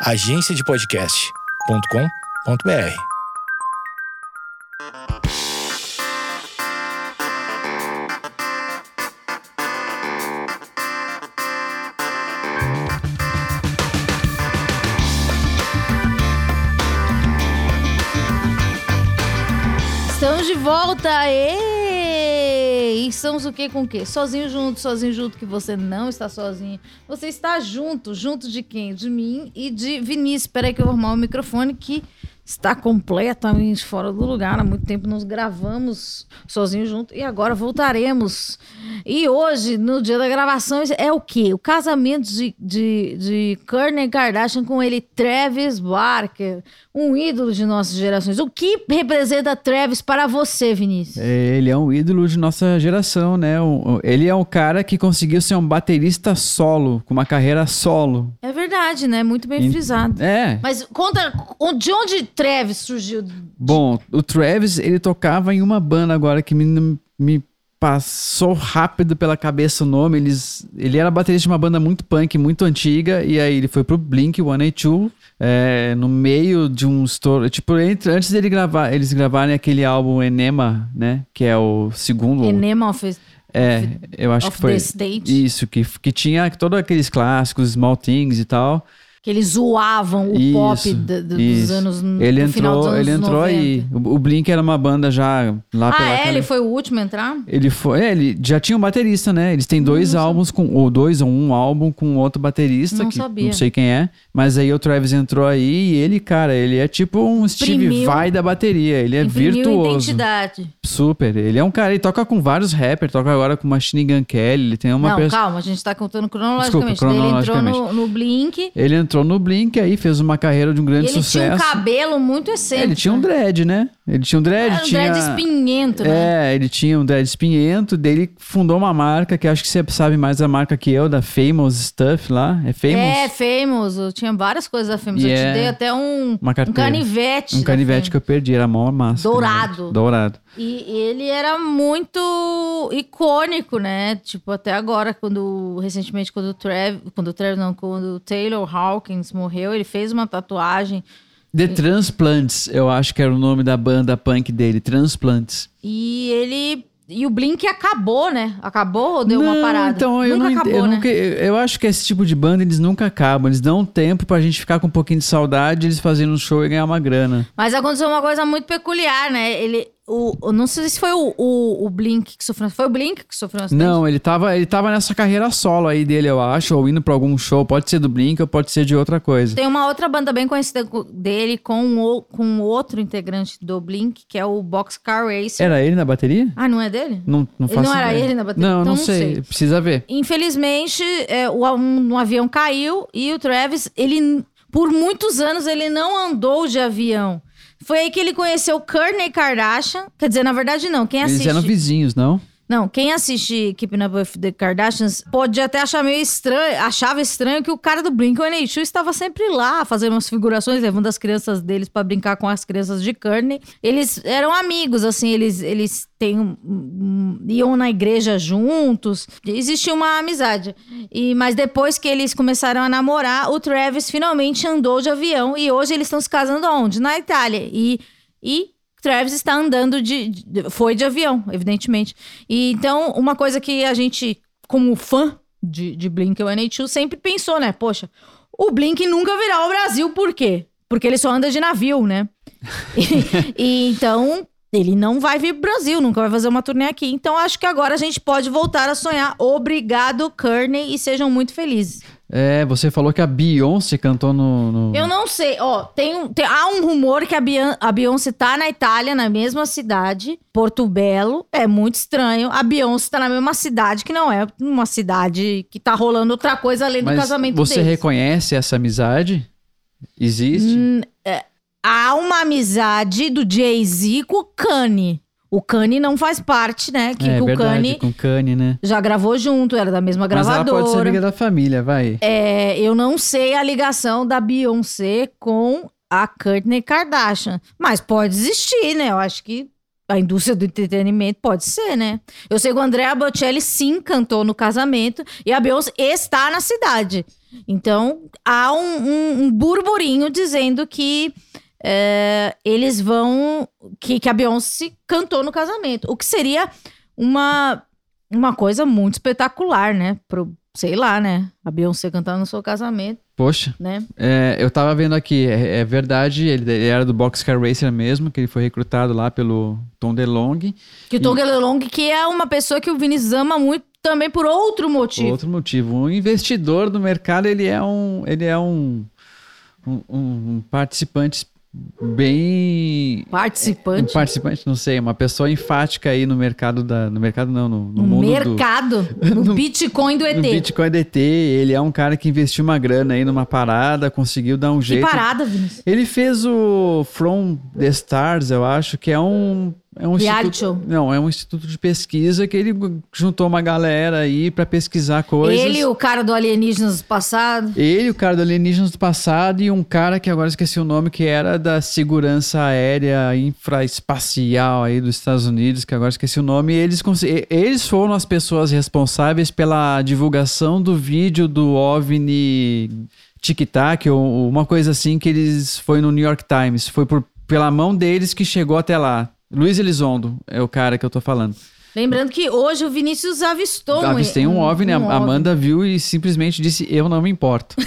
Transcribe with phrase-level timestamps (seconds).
[0.00, 2.94] agenciadepodcast.com.br.
[20.10, 21.30] Estamos de volta!
[21.30, 21.67] E
[23.18, 24.06] estamos o quê com o quê?
[24.06, 26.78] Sozinho junto, sozinho junto, que você não está sozinho.
[27.06, 28.94] Você está junto, junto de quem?
[28.94, 30.42] De mim e de Vinícius.
[30.42, 32.04] Espera aí que eu vou arrumar o microfone que
[32.48, 34.58] está completamente fora do lugar.
[34.58, 38.58] Há muito tempo nós gravamos sozinho junto e agora voltaremos.
[39.04, 41.52] E hoje, no dia da gravação, é o quê?
[41.52, 47.96] O casamento de, de, de Kourtney Kardashian com ele, Travis Barker, um ídolo de nossas
[47.96, 48.38] gerações.
[48.38, 51.18] O que representa Travis para você, Vinícius?
[51.18, 53.56] Ele é um ídolo de nossa geração, né?
[54.02, 58.32] Ele é um cara que conseguiu ser um baterista solo, com uma carreira solo.
[58.40, 59.22] É verdade, né?
[59.22, 60.22] Muito bem frisado.
[60.22, 60.58] É.
[60.62, 61.30] Mas conta,
[61.76, 63.24] de onde Travis surgiu?
[63.58, 67.42] Bom, o Travis, ele tocava em uma banda agora que me, me
[67.80, 70.18] passou rápido pela cabeça o nome.
[70.18, 73.82] Eles, ele era baterista de uma banda muito punk, muito antiga, e aí ele foi
[73.82, 77.50] pro Blink 182, é, no meio de um estouro.
[77.50, 81.24] Tipo, entre, antes dele gravar, eles gravarem aquele álbum Enema, né?
[81.34, 82.44] Que é o segundo.
[82.44, 83.16] Enema of,
[83.52, 84.72] É, eu acho que foi.
[84.72, 85.44] the State.
[85.44, 88.86] Isso, que, que tinha todos aqueles clássicos, Small Things e tal.
[89.22, 92.94] Que eles zoavam o Isso, pop da- da- dos anos Ele do final dos entrou,
[92.94, 93.58] anos ele entrou 90.
[93.58, 93.84] aí.
[93.92, 96.16] O, o Blink era uma banda já lá Ah, pela é?
[96.18, 97.36] cara- Ele foi o último a entrar?
[97.46, 99.52] Ele foi, é, ele já tinha um baterista, né?
[99.52, 103.16] Eles têm dois álbuns com ou dois ou um álbum com outro baterista Não que
[103.16, 103.44] sabia.
[103.46, 105.60] não sei quem é, mas aí o Travis entrou aí
[105.92, 109.90] e ele, cara, ele é tipo um Steve Imprimiu- Vai da bateria, ele é virtuoso.
[109.90, 110.68] identidade.
[110.84, 111.36] Super.
[111.36, 114.62] Ele é um cara, ele toca com vários rappers, toca agora com Machine Gun Kelly,
[114.68, 116.92] ele tem uma Não, pessoa calma, a gente tá contando cronologicamente.
[116.92, 117.94] Desculpa, Daí Ele entrou cronologicamente.
[117.94, 118.70] no, no Blink.
[118.74, 121.64] Ele entrou no Blink aí, fez uma carreira de um grande Ele tinha um sucesso.
[121.64, 122.88] cabelo muito É, excêntrico.
[122.88, 123.88] ele tinha um dread, né?
[124.08, 125.12] Ele tinha um dread, Era um tinha...
[125.12, 126.50] dread espinhento, né?
[126.50, 130.16] É, ele tinha um dread espinhento, dele fundou uma marca que acho que você sabe
[130.16, 132.58] mais da marca que eu, da Famous Stuff lá.
[132.64, 132.96] É Famous?
[132.96, 133.98] É, Famous.
[133.98, 135.22] Eu tinha várias coisas da Famous.
[135.22, 135.52] Eu Yeah.
[135.52, 137.56] te dei até um, Uma um canivete.
[137.56, 139.28] um canivete que eu perdi, era mó massa.
[139.28, 139.74] Dourado.
[139.74, 139.92] canivete.
[139.92, 140.38] Dourado.
[140.56, 144.16] E ele era muito icônico, né?
[144.16, 148.74] Tipo, até agora, quando recentemente, quando o Travis, quando o Travis não, quando o Taylor
[148.74, 151.04] Hawkins morreu, ele fez uma tatuagem
[151.56, 155.68] The Transplants, eu acho que era o nome da banda punk dele, Transplants.
[155.82, 158.54] e ele e o Blink acabou, né?
[158.60, 159.96] Acabou ou deu uma Não, parada?
[159.96, 160.96] Então, eu Nunca não acabou, eu, né?
[160.96, 163.48] nunca- eu eu acho que esse tipo de banda eles nunca acabam.
[163.48, 166.36] Eles dão um tempo pra gente ficar com um pouquinho de saudade, eles fazendo um
[166.36, 167.48] show e ganhar uma grana.
[167.56, 169.52] Mas aconteceu uma coisa muito peculiar, né?
[169.52, 173.24] Ele, o, não sei se foi o, o, o Blink que sofreu, foi o Blink
[173.26, 173.86] que sofreu um acidente?
[173.86, 177.12] Não, ele tava, ele tava nessa carreira solo aí dele, eu acho, ou indo pra
[177.14, 177.64] algum show.
[177.64, 179.54] Pode ser do Blink ou pode ser de outra coisa.
[179.54, 184.22] Tem uma outra banda bem conhecida co- dele com o, com outro integrante do Blink,
[184.28, 185.66] que é o Boxcar Racer.
[185.66, 186.50] Era ele na bateria?
[186.56, 187.22] Ah, não é dele?
[187.26, 188.24] Não, não Ele faço não era ideia.
[188.24, 188.68] ele na bateria?
[188.68, 189.34] Não, Então não não sei.
[189.34, 189.42] sei.
[189.42, 190.04] Precisa ver.
[190.08, 195.88] Infelizmente, é, o, um, um avião caiu e o Travis, ele, por muitos anos, ele
[195.88, 197.42] não andou de avião.
[197.84, 200.06] Foi aí que ele conheceu Kourtney Kardashian.
[200.18, 201.06] Quer dizer, na verdade, não.
[201.06, 201.48] Quem Eles assiste...
[201.48, 202.40] eram vizinhos, não?
[202.68, 207.62] Não, quem assiste Keeping Up with the Kardashians pode até achar meio estranho, achava estranho
[207.62, 211.88] que o cara do Blink-182 estava sempre lá, fazendo umas figurações, levando as crianças deles
[211.88, 213.60] pra brincar com as crianças de Kourtney.
[213.82, 220.18] Eles eram amigos, assim, eles, eles têm, um- um- iam na igreja juntos, existia uma
[220.18, 220.76] amizade.
[221.10, 225.72] E, mas depois que eles começaram a namorar, o Travis finalmente andou de avião e
[225.72, 227.00] hoje eles estão se casando onde?
[227.00, 227.60] Na Itália.
[227.72, 227.98] E...
[228.42, 232.14] e Travis está andando de, de- foi de avião, evidentemente.
[232.48, 237.72] E então, uma coisa que a gente, como fã de, de Blink-182, sempre pensou, né?
[237.72, 238.10] Poxa,
[238.56, 240.66] o Blink nunca virá ao Brasil, por quê?
[240.88, 242.28] Porque ele só anda de navio, né?
[242.96, 247.06] E, e então, ele não vai vir pro Brasil, nunca vai fazer uma turnê aqui.
[247.06, 249.34] Então, acho que agora a gente pode voltar a sonhar.
[249.38, 252.00] Obrigado, Kearney, e sejam muito felizes.
[252.30, 254.70] É, você falou que a Beyoncé cantou no.
[254.70, 257.90] no- Eu não sei, ó, tem, um- tem- há um rumor que a, Bian- a
[257.90, 262.50] Beyoncé tá na Itália, na mesma cidade, Porto Belo, é muito estranho.
[262.52, 266.54] A Beyoncé tá na mesma cidade, que não é uma cidade que tá rolando outra
[266.54, 267.88] coisa além do Mas casamento você deles.
[267.90, 269.48] reconhece essa amizade?
[270.20, 270.76] Existe?
[270.78, 271.44] Hum, é,
[271.82, 275.22] há uma amizade do Jay-Z com o Kanye.
[275.50, 277.14] O Kanye não faz parte, né?
[277.14, 278.78] Que, é o verdade, Kanye Kanye, né?
[278.82, 280.82] já gravou junto, era da mesma Mas ela gravadora.
[280.82, 282.18] pode ser amiga da família, vai.
[282.20, 287.60] É, eu não sei a ligação da Beyoncé com a Kourtney Kardashian.
[287.78, 289.10] Mas pode existir, né?
[289.10, 289.70] Eu acho que
[290.10, 292.20] a indústria do entretenimento pode ser, né?
[292.48, 296.60] Eu sei que o Andrea Bocelli sim cantou no casamento e a Beyoncé está na
[296.60, 297.26] cidade.
[297.66, 301.32] Então há um, um, um burburinho dizendo que
[301.82, 303.68] é, eles vão.
[304.00, 306.10] Que, que a Beyoncé cantou no casamento.
[306.10, 306.68] O que seria
[307.16, 307.82] uma,
[308.30, 310.18] uma coisa muito espetacular, né?
[310.28, 311.50] Pro, sei lá, né?
[311.64, 314.04] A Beyoncé cantando no seu casamento, Poxa, né?
[314.16, 318.30] é, eu tava vendo aqui, é, é verdade, ele, ele era do Boxcar Racer mesmo,
[318.30, 320.74] que ele foi recrutado lá pelo Tom DeLonge.
[321.08, 324.46] Que o Tom DeLonge, que é uma pessoa que o Vinícius ama muito também por
[324.46, 325.30] outro motivo.
[325.30, 329.04] Outro motivo, um investidor do mercado, ele é um, ele é um,
[329.86, 331.46] um, um participante
[332.00, 334.10] bem Participante.
[334.10, 337.84] um participante, não sei, uma pessoa enfática aí no mercado da, no mercado não, no,
[337.86, 339.08] no no mundo do, mercado.
[339.34, 340.36] No, No- Bitcoin do ET.
[340.36, 344.56] no Bitcoin DT, ele é um cara que investiu uma grana aí numa parada, conseguiu
[344.56, 345.06] dar um que jeito.
[345.06, 345.82] parada, Vinícius.
[345.86, 351.12] Ele fez o From the Stars, eu acho, que é um é um instituto, não,
[351.12, 352.74] é um instituto de pesquisa que ele
[353.12, 355.58] juntou uma galera aí pra pesquisar coisas.
[355.58, 357.72] Ele, o cara do alienígenas passado.
[357.76, 361.10] Ele, o cara do Alienígenas do passado e um cara que agora esqueci o nome,
[361.10, 366.74] que era da segurança aérea infraespacial aí dos Estados Unidos, que agora esqueci o nome.
[366.74, 367.02] E eles,
[367.50, 373.08] eles foram as pessoas responsáveis pela divulgação do vídeo do OVNI
[373.40, 376.88] Tic Tac, ou uma coisa assim, que eles foi no New York Times.
[376.88, 379.30] Foi por, pela mão deles que chegou até lá.
[379.50, 381.56] Luiz Elizondo é o cara que eu tô falando.
[381.96, 385.98] Lembrando que hoje o Vinícius avistou um- Avistei um OVNI, a um Amanda viu e
[385.98, 387.76] simplesmente disse: Eu não me importo.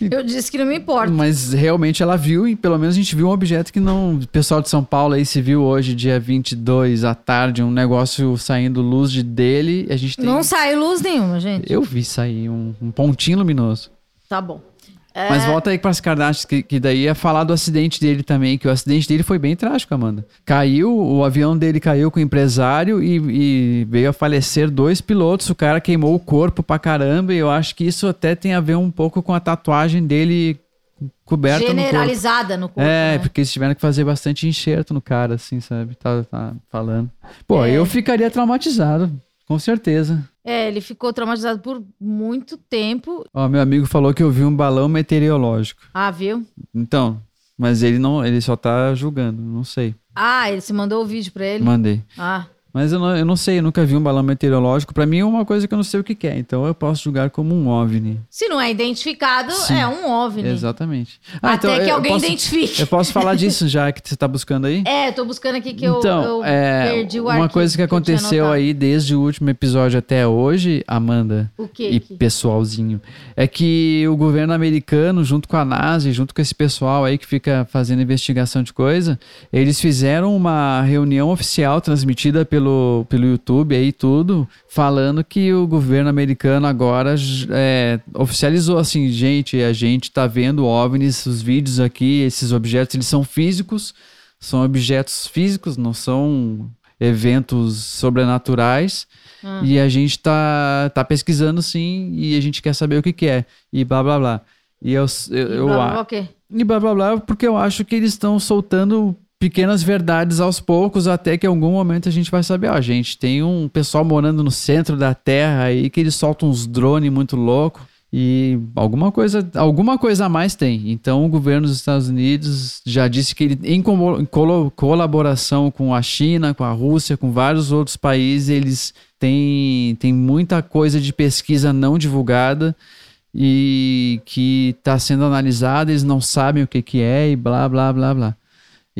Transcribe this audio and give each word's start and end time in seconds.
Eu 0.00 0.22
disse 0.22 0.48
que 0.52 0.56
não 0.58 0.66
me 0.66 0.76
importa. 0.76 1.10
Mas 1.12 1.52
realmente 1.52 2.04
ela 2.04 2.16
viu 2.16 2.46
e 2.46 2.54
pelo 2.54 2.78
menos 2.78 2.94
a 2.94 2.98
gente 2.98 3.16
viu 3.16 3.26
um 3.26 3.32
objeto 3.32 3.72
que 3.72 3.80
não. 3.80 4.14
O 4.14 4.28
pessoal 4.28 4.62
de 4.62 4.68
São 4.68 4.84
Paulo 4.84 5.14
aí 5.14 5.26
se 5.26 5.40
viu 5.42 5.60
hoje, 5.62 5.92
dia 5.92 6.20
22 6.20 7.02
à 7.02 7.16
tarde, 7.16 7.64
um 7.64 7.70
negócio 7.72 8.36
saindo 8.38 8.80
luz 8.80 9.10
de 9.10 9.24
dele. 9.24 9.88
A 9.90 9.96
gente 9.96 10.16
tem. 10.16 10.24
Não 10.24 10.44
saiu 10.44 10.78
luz 10.78 11.00
nenhuma, 11.00 11.40
gente. 11.40 11.72
Eu 11.72 11.82
vi 11.82 12.04
sair 12.04 12.48
um, 12.48 12.72
um 12.80 12.92
pontinho 12.92 13.38
luminoso. 13.38 13.90
Tá 14.28 14.40
bom. 14.40 14.60
É, 15.14 15.28
Mas 15.30 15.44
volta 15.44 15.70
aí 15.70 15.78
para 15.78 15.90
as 15.90 16.00
Kardashians, 16.00 16.44
que, 16.44 16.62
que 16.62 16.78
daí 16.78 17.02
ia 17.04 17.14
falar 17.14 17.42
do 17.42 17.52
acidente 17.52 18.00
dele 18.00 18.22
também, 18.22 18.56
que 18.56 18.68
o 18.68 18.70
acidente 18.70 19.08
dele 19.08 19.22
foi 19.22 19.38
bem 19.38 19.56
trágico, 19.56 19.92
Amanda. 19.94 20.24
Caiu, 20.44 20.96
o 20.96 21.24
avião 21.24 21.56
dele 21.58 21.80
caiu 21.80 22.10
com 22.10 22.20
o 22.20 22.22
empresário 22.22 23.02
e, 23.02 23.16
e 23.16 23.84
veio 23.86 24.10
a 24.10 24.12
falecer 24.12 24.70
dois 24.70 25.00
pilotos. 25.00 25.50
O 25.50 25.54
cara 25.54 25.80
queimou 25.80 26.14
o 26.14 26.20
corpo 26.20 26.62
pra 26.62 26.78
caramba 26.78 27.34
e 27.34 27.38
eu 27.38 27.50
acho 27.50 27.74
que 27.74 27.84
isso 27.84 28.06
até 28.06 28.34
tem 28.34 28.54
a 28.54 28.60
ver 28.60 28.76
um 28.76 28.90
pouco 28.90 29.22
com 29.22 29.34
a 29.34 29.40
tatuagem 29.40 30.06
dele 30.06 30.60
coberta 31.24 31.60
no 31.60 31.66
corpo. 31.66 31.80
generalizada 31.80 32.56
no 32.56 32.68
corpo. 32.68 32.80
É, 32.80 33.12
né? 33.12 33.18
porque 33.18 33.40
eles 33.40 33.52
tiveram 33.52 33.74
que 33.74 33.80
fazer 33.80 34.04
bastante 34.04 34.46
enxerto 34.46 34.94
no 34.94 35.00
cara, 35.00 35.34
assim, 35.34 35.60
sabe? 35.60 35.94
Tá, 35.94 36.22
tá 36.24 36.52
falando. 36.70 37.10
Pô, 37.46 37.64
É. 37.64 37.70
eu 37.72 37.84
ficaria 37.86 38.30
traumatizado, 38.30 39.10
com 39.46 39.58
certeza. 39.58 40.22
É, 40.48 40.66
ele 40.68 40.80
ficou 40.80 41.12
traumatizado 41.12 41.60
por 41.60 41.84
muito 42.00 42.56
tempo. 42.56 43.22
Ó, 43.34 43.48
meu 43.48 43.60
amigo 43.60 43.84
falou 43.84 44.14
que 44.14 44.22
eu 44.22 44.30
vi 44.30 44.44
um 44.44 44.54
balão 44.54 44.88
meteorológico. 44.88 45.82
Ah, 45.92 46.10
viu? 46.10 46.42
Então, 46.74 47.20
mas 47.56 47.82
ele 47.82 47.98
não, 47.98 48.24
ele 48.24 48.40
só 48.40 48.56
tá 48.56 48.94
julgando, 48.94 49.42
não 49.42 49.62
sei. 49.62 49.94
Ah, 50.14 50.50
ele 50.50 50.62
se 50.62 50.72
mandou 50.72 51.02
o 51.02 51.06
vídeo 51.06 51.32
pra 51.32 51.44
ele. 51.44 51.62
Mandei. 51.62 52.02
Ah, 52.16 52.46
Mas 52.78 52.92
eu 52.92 53.00
não, 53.00 53.16
eu 53.16 53.24
não 53.24 53.34
sei, 53.34 53.58
eu 53.58 53.62
nunca 53.64 53.84
vi 53.84 53.96
um 53.96 54.00
balão 54.00 54.22
meteorológico. 54.22 54.94
Pra 54.94 55.04
mim 55.04 55.18
é 55.18 55.24
uma 55.24 55.44
coisa 55.44 55.66
que 55.66 55.74
eu 55.74 55.76
não 55.76 55.82
sei 55.82 55.98
o 55.98 56.04
que 56.04 56.14
que 56.14 56.28
é, 56.28 56.38
então 56.38 56.64
eu 56.64 56.72
posso 56.72 57.02
julgar 57.02 57.28
como 57.28 57.52
um 57.52 57.66
OVNI. 57.66 58.20
se 58.30 58.46
não 58.46 58.60
é 58.60 58.70
identificado, 58.70 59.50
Sim. 59.52 59.74
é 59.74 59.84
um 59.84 60.08
OVNI. 60.08 60.48
Exatamente. 60.48 61.20
Até 61.42 61.80
que 61.80 61.90
eu 61.90 61.96
alguém 61.96 62.12
posso, 62.12 62.24
identifique. 62.26 62.80
Eu 62.80 62.86
posso 62.86 63.12
falar 63.12 63.34
disso 63.34 63.66
já 63.66 63.90
que 63.90 64.00
você 64.08 64.14
tá 64.14 64.28
buscando 64.28 64.66
aí? 64.68 64.84
É, 64.86 65.10
tô 65.10 65.24
buscando 65.24 65.56
aqui 65.56 65.74
que 65.74 65.84
eu, 65.84 65.98
então, 65.98 66.22
eu 66.22 66.44
é, 66.44 66.92
perdi 66.92 67.18
o 67.18 67.24
uma 67.24 67.32
arquivo 67.32 67.52
coisa 67.52 67.76
que 67.76 67.82
aconteceu 67.82 68.46
aí 68.52 68.72
desde 68.72 69.16
o 69.16 69.22
último 69.22 69.50
episódio 69.50 69.98
até 69.98 70.24
hoje, 70.24 70.84
Amanda 70.86 71.50
O 71.58 71.66
quê? 71.66 71.88
e 71.90 71.98
que- 71.98 72.14
pessoalzinho, 72.14 73.00
é 73.36 73.48
que 73.48 74.06
o 74.08 74.16
governo 74.16 74.52
americano, 74.52 75.24
junto 75.24 75.48
com 75.48 75.56
a 75.56 75.64
NASA, 75.64 76.08
e 76.08 76.12
junto 76.12 76.32
com 76.32 76.40
esse 76.40 76.54
pessoal 76.54 77.04
aí 77.04 77.18
que 77.18 77.26
fica 77.26 77.66
fazendo 77.72 78.00
investigação 78.02 78.62
de 78.62 78.72
coisa, 78.72 79.18
eles 79.52 79.80
fizeram 79.80 80.36
uma 80.36 80.82
reunião 80.82 81.30
oficial 81.30 81.80
transmitida 81.80 82.44
pelo, 82.44 82.67
pelo 83.08 83.26
YouTube 83.26 83.74
aí 83.74 83.92
tudo, 83.92 84.48
falando 84.68 85.22
que 85.24 85.52
o 85.52 85.66
governo 85.66 86.08
americano 86.10 86.66
agora 86.66 87.14
é, 87.50 88.00
oficializou 88.14 88.78
assim, 88.78 89.08
gente, 89.10 89.60
a 89.62 89.72
gente 89.72 90.10
tá 90.10 90.26
vendo 90.26 90.64
OVNIs, 90.64 91.26
os 91.26 91.42
vídeos 91.42 91.80
aqui, 91.80 92.20
esses 92.22 92.52
objetos, 92.52 92.94
eles 92.94 93.06
são 93.06 93.24
físicos, 93.24 93.94
são 94.40 94.64
objetos 94.64 95.26
físicos, 95.26 95.76
não 95.76 95.92
são 95.92 96.70
eventos 97.00 97.76
sobrenaturais. 97.84 99.06
Ah. 99.42 99.60
E 99.64 99.78
a 99.78 99.88
gente 99.88 100.18
tá, 100.18 100.90
tá 100.94 101.04
pesquisando 101.04 101.62
sim, 101.62 102.10
e 102.14 102.36
a 102.36 102.40
gente 102.40 102.60
quer 102.60 102.74
saber 102.74 102.98
o 102.98 103.02
que, 103.02 103.12
que 103.12 103.26
é. 103.26 103.44
E 103.72 103.84
blá 103.84 104.02
blá 104.02 104.18
blá. 104.18 104.40
E 104.82 104.92
eu, 104.92 105.06
eu, 105.30 105.36
E 105.36 105.56
eu 105.56 105.66
blá, 105.66 105.76
blá, 105.76 105.84
a- 106.00 106.04
blá, 106.04 106.04
e 106.50 106.64
blá 106.64 106.80
blá 106.80 106.94
blá, 106.94 107.18
porque 107.20 107.46
eu 107.46 107.56
acho 107.56 107.84
que 107.84 107.94
eles 107.94 108.10
estão 108.12 108.38
soltando 108.38 109.16
pequenas 109.38 109.82
verdades 109.82 110.40
aos 110.40 110.58
poucos, 110.58 111.06
até 111.06 111.38
que 111.38 111.46
em 111.46 111.48
algum 111.48 111.72
momento 111.72 112.08
a 112.08 112.12
gente 112.12 112.30
vai 112.30 112.42
saber, 112.42 112.68
ó, 112.68 112.80
gente, 112.80 113.16
tem 113.16 113.42
um 113.42 113.68
pessoal 113.68 114.04
morando 114.04 114.42
no 114.42 114.50
centro 114.50 114.96
da 114.96 115.14
Terra 115.14 115.64
aí 115.64 115.88
que 115.88 116.00
eles 116.00 116.14
soltam 116.14 116.48
uns 116.48 116.66
drones 116.66 117.12
muito 117.12 117.36
loucos. 117.36 117.82
E 118.10 118.58
alguma 118.74 119.12
coisa, 119.12 119.46
alguma 119.54 119.98
coisa 119.98 120.24
a 120.24 120.28
mais 120.30 120.54
tem. 120.54 120.90
Então 120.90 121.26
o 121.26 121.28
governo 121.28 121.66
dos 121.66 121.76
Estados 121.76 122.08
Unidos 122.08 122.80
já 122.86 123.06
disse 123.06 123.34
que 123.34 123.44
ele, 123.44 123.58
em 123.62 123.82
colaboração 124.74 125.70
com 125.70 125.94
a 125.94 126.00
China, 126.00 126.54
com 126.54 126.64
a 126.64 126.72
Rússia, 126.72 127.18
com 127.18 127.30
vários 127.30 127.70
outros 127.70 127.98
países, 127.98 128.48
eles 128.48 128.94
têm, 129.18 129.94
têm 129.96 130.14
muita 130.14 130.62
coisa 130.62 130.98
de 130.98 131.12
pesquisa 131.12 131.70
não 131.70 131.98
divulgada 131.98 132.74
e 133.34 134.22
que 134.24 134.74
está 134.78 134.98
sendo 134.98 135.24
analisada, 135.24 135.90
eles 135.90 136.02
não 136.02 136.18
sabem 136.18 136.62
o 136.62 136.66
que, 136.66 136.80
que 136.80 137.02
é 137.02 137.30
e 137.30 137.36
blá, 137.36 137.68
blá, 137.68 137.92
blá, 137.92 138.14
blá. 138.14 138.36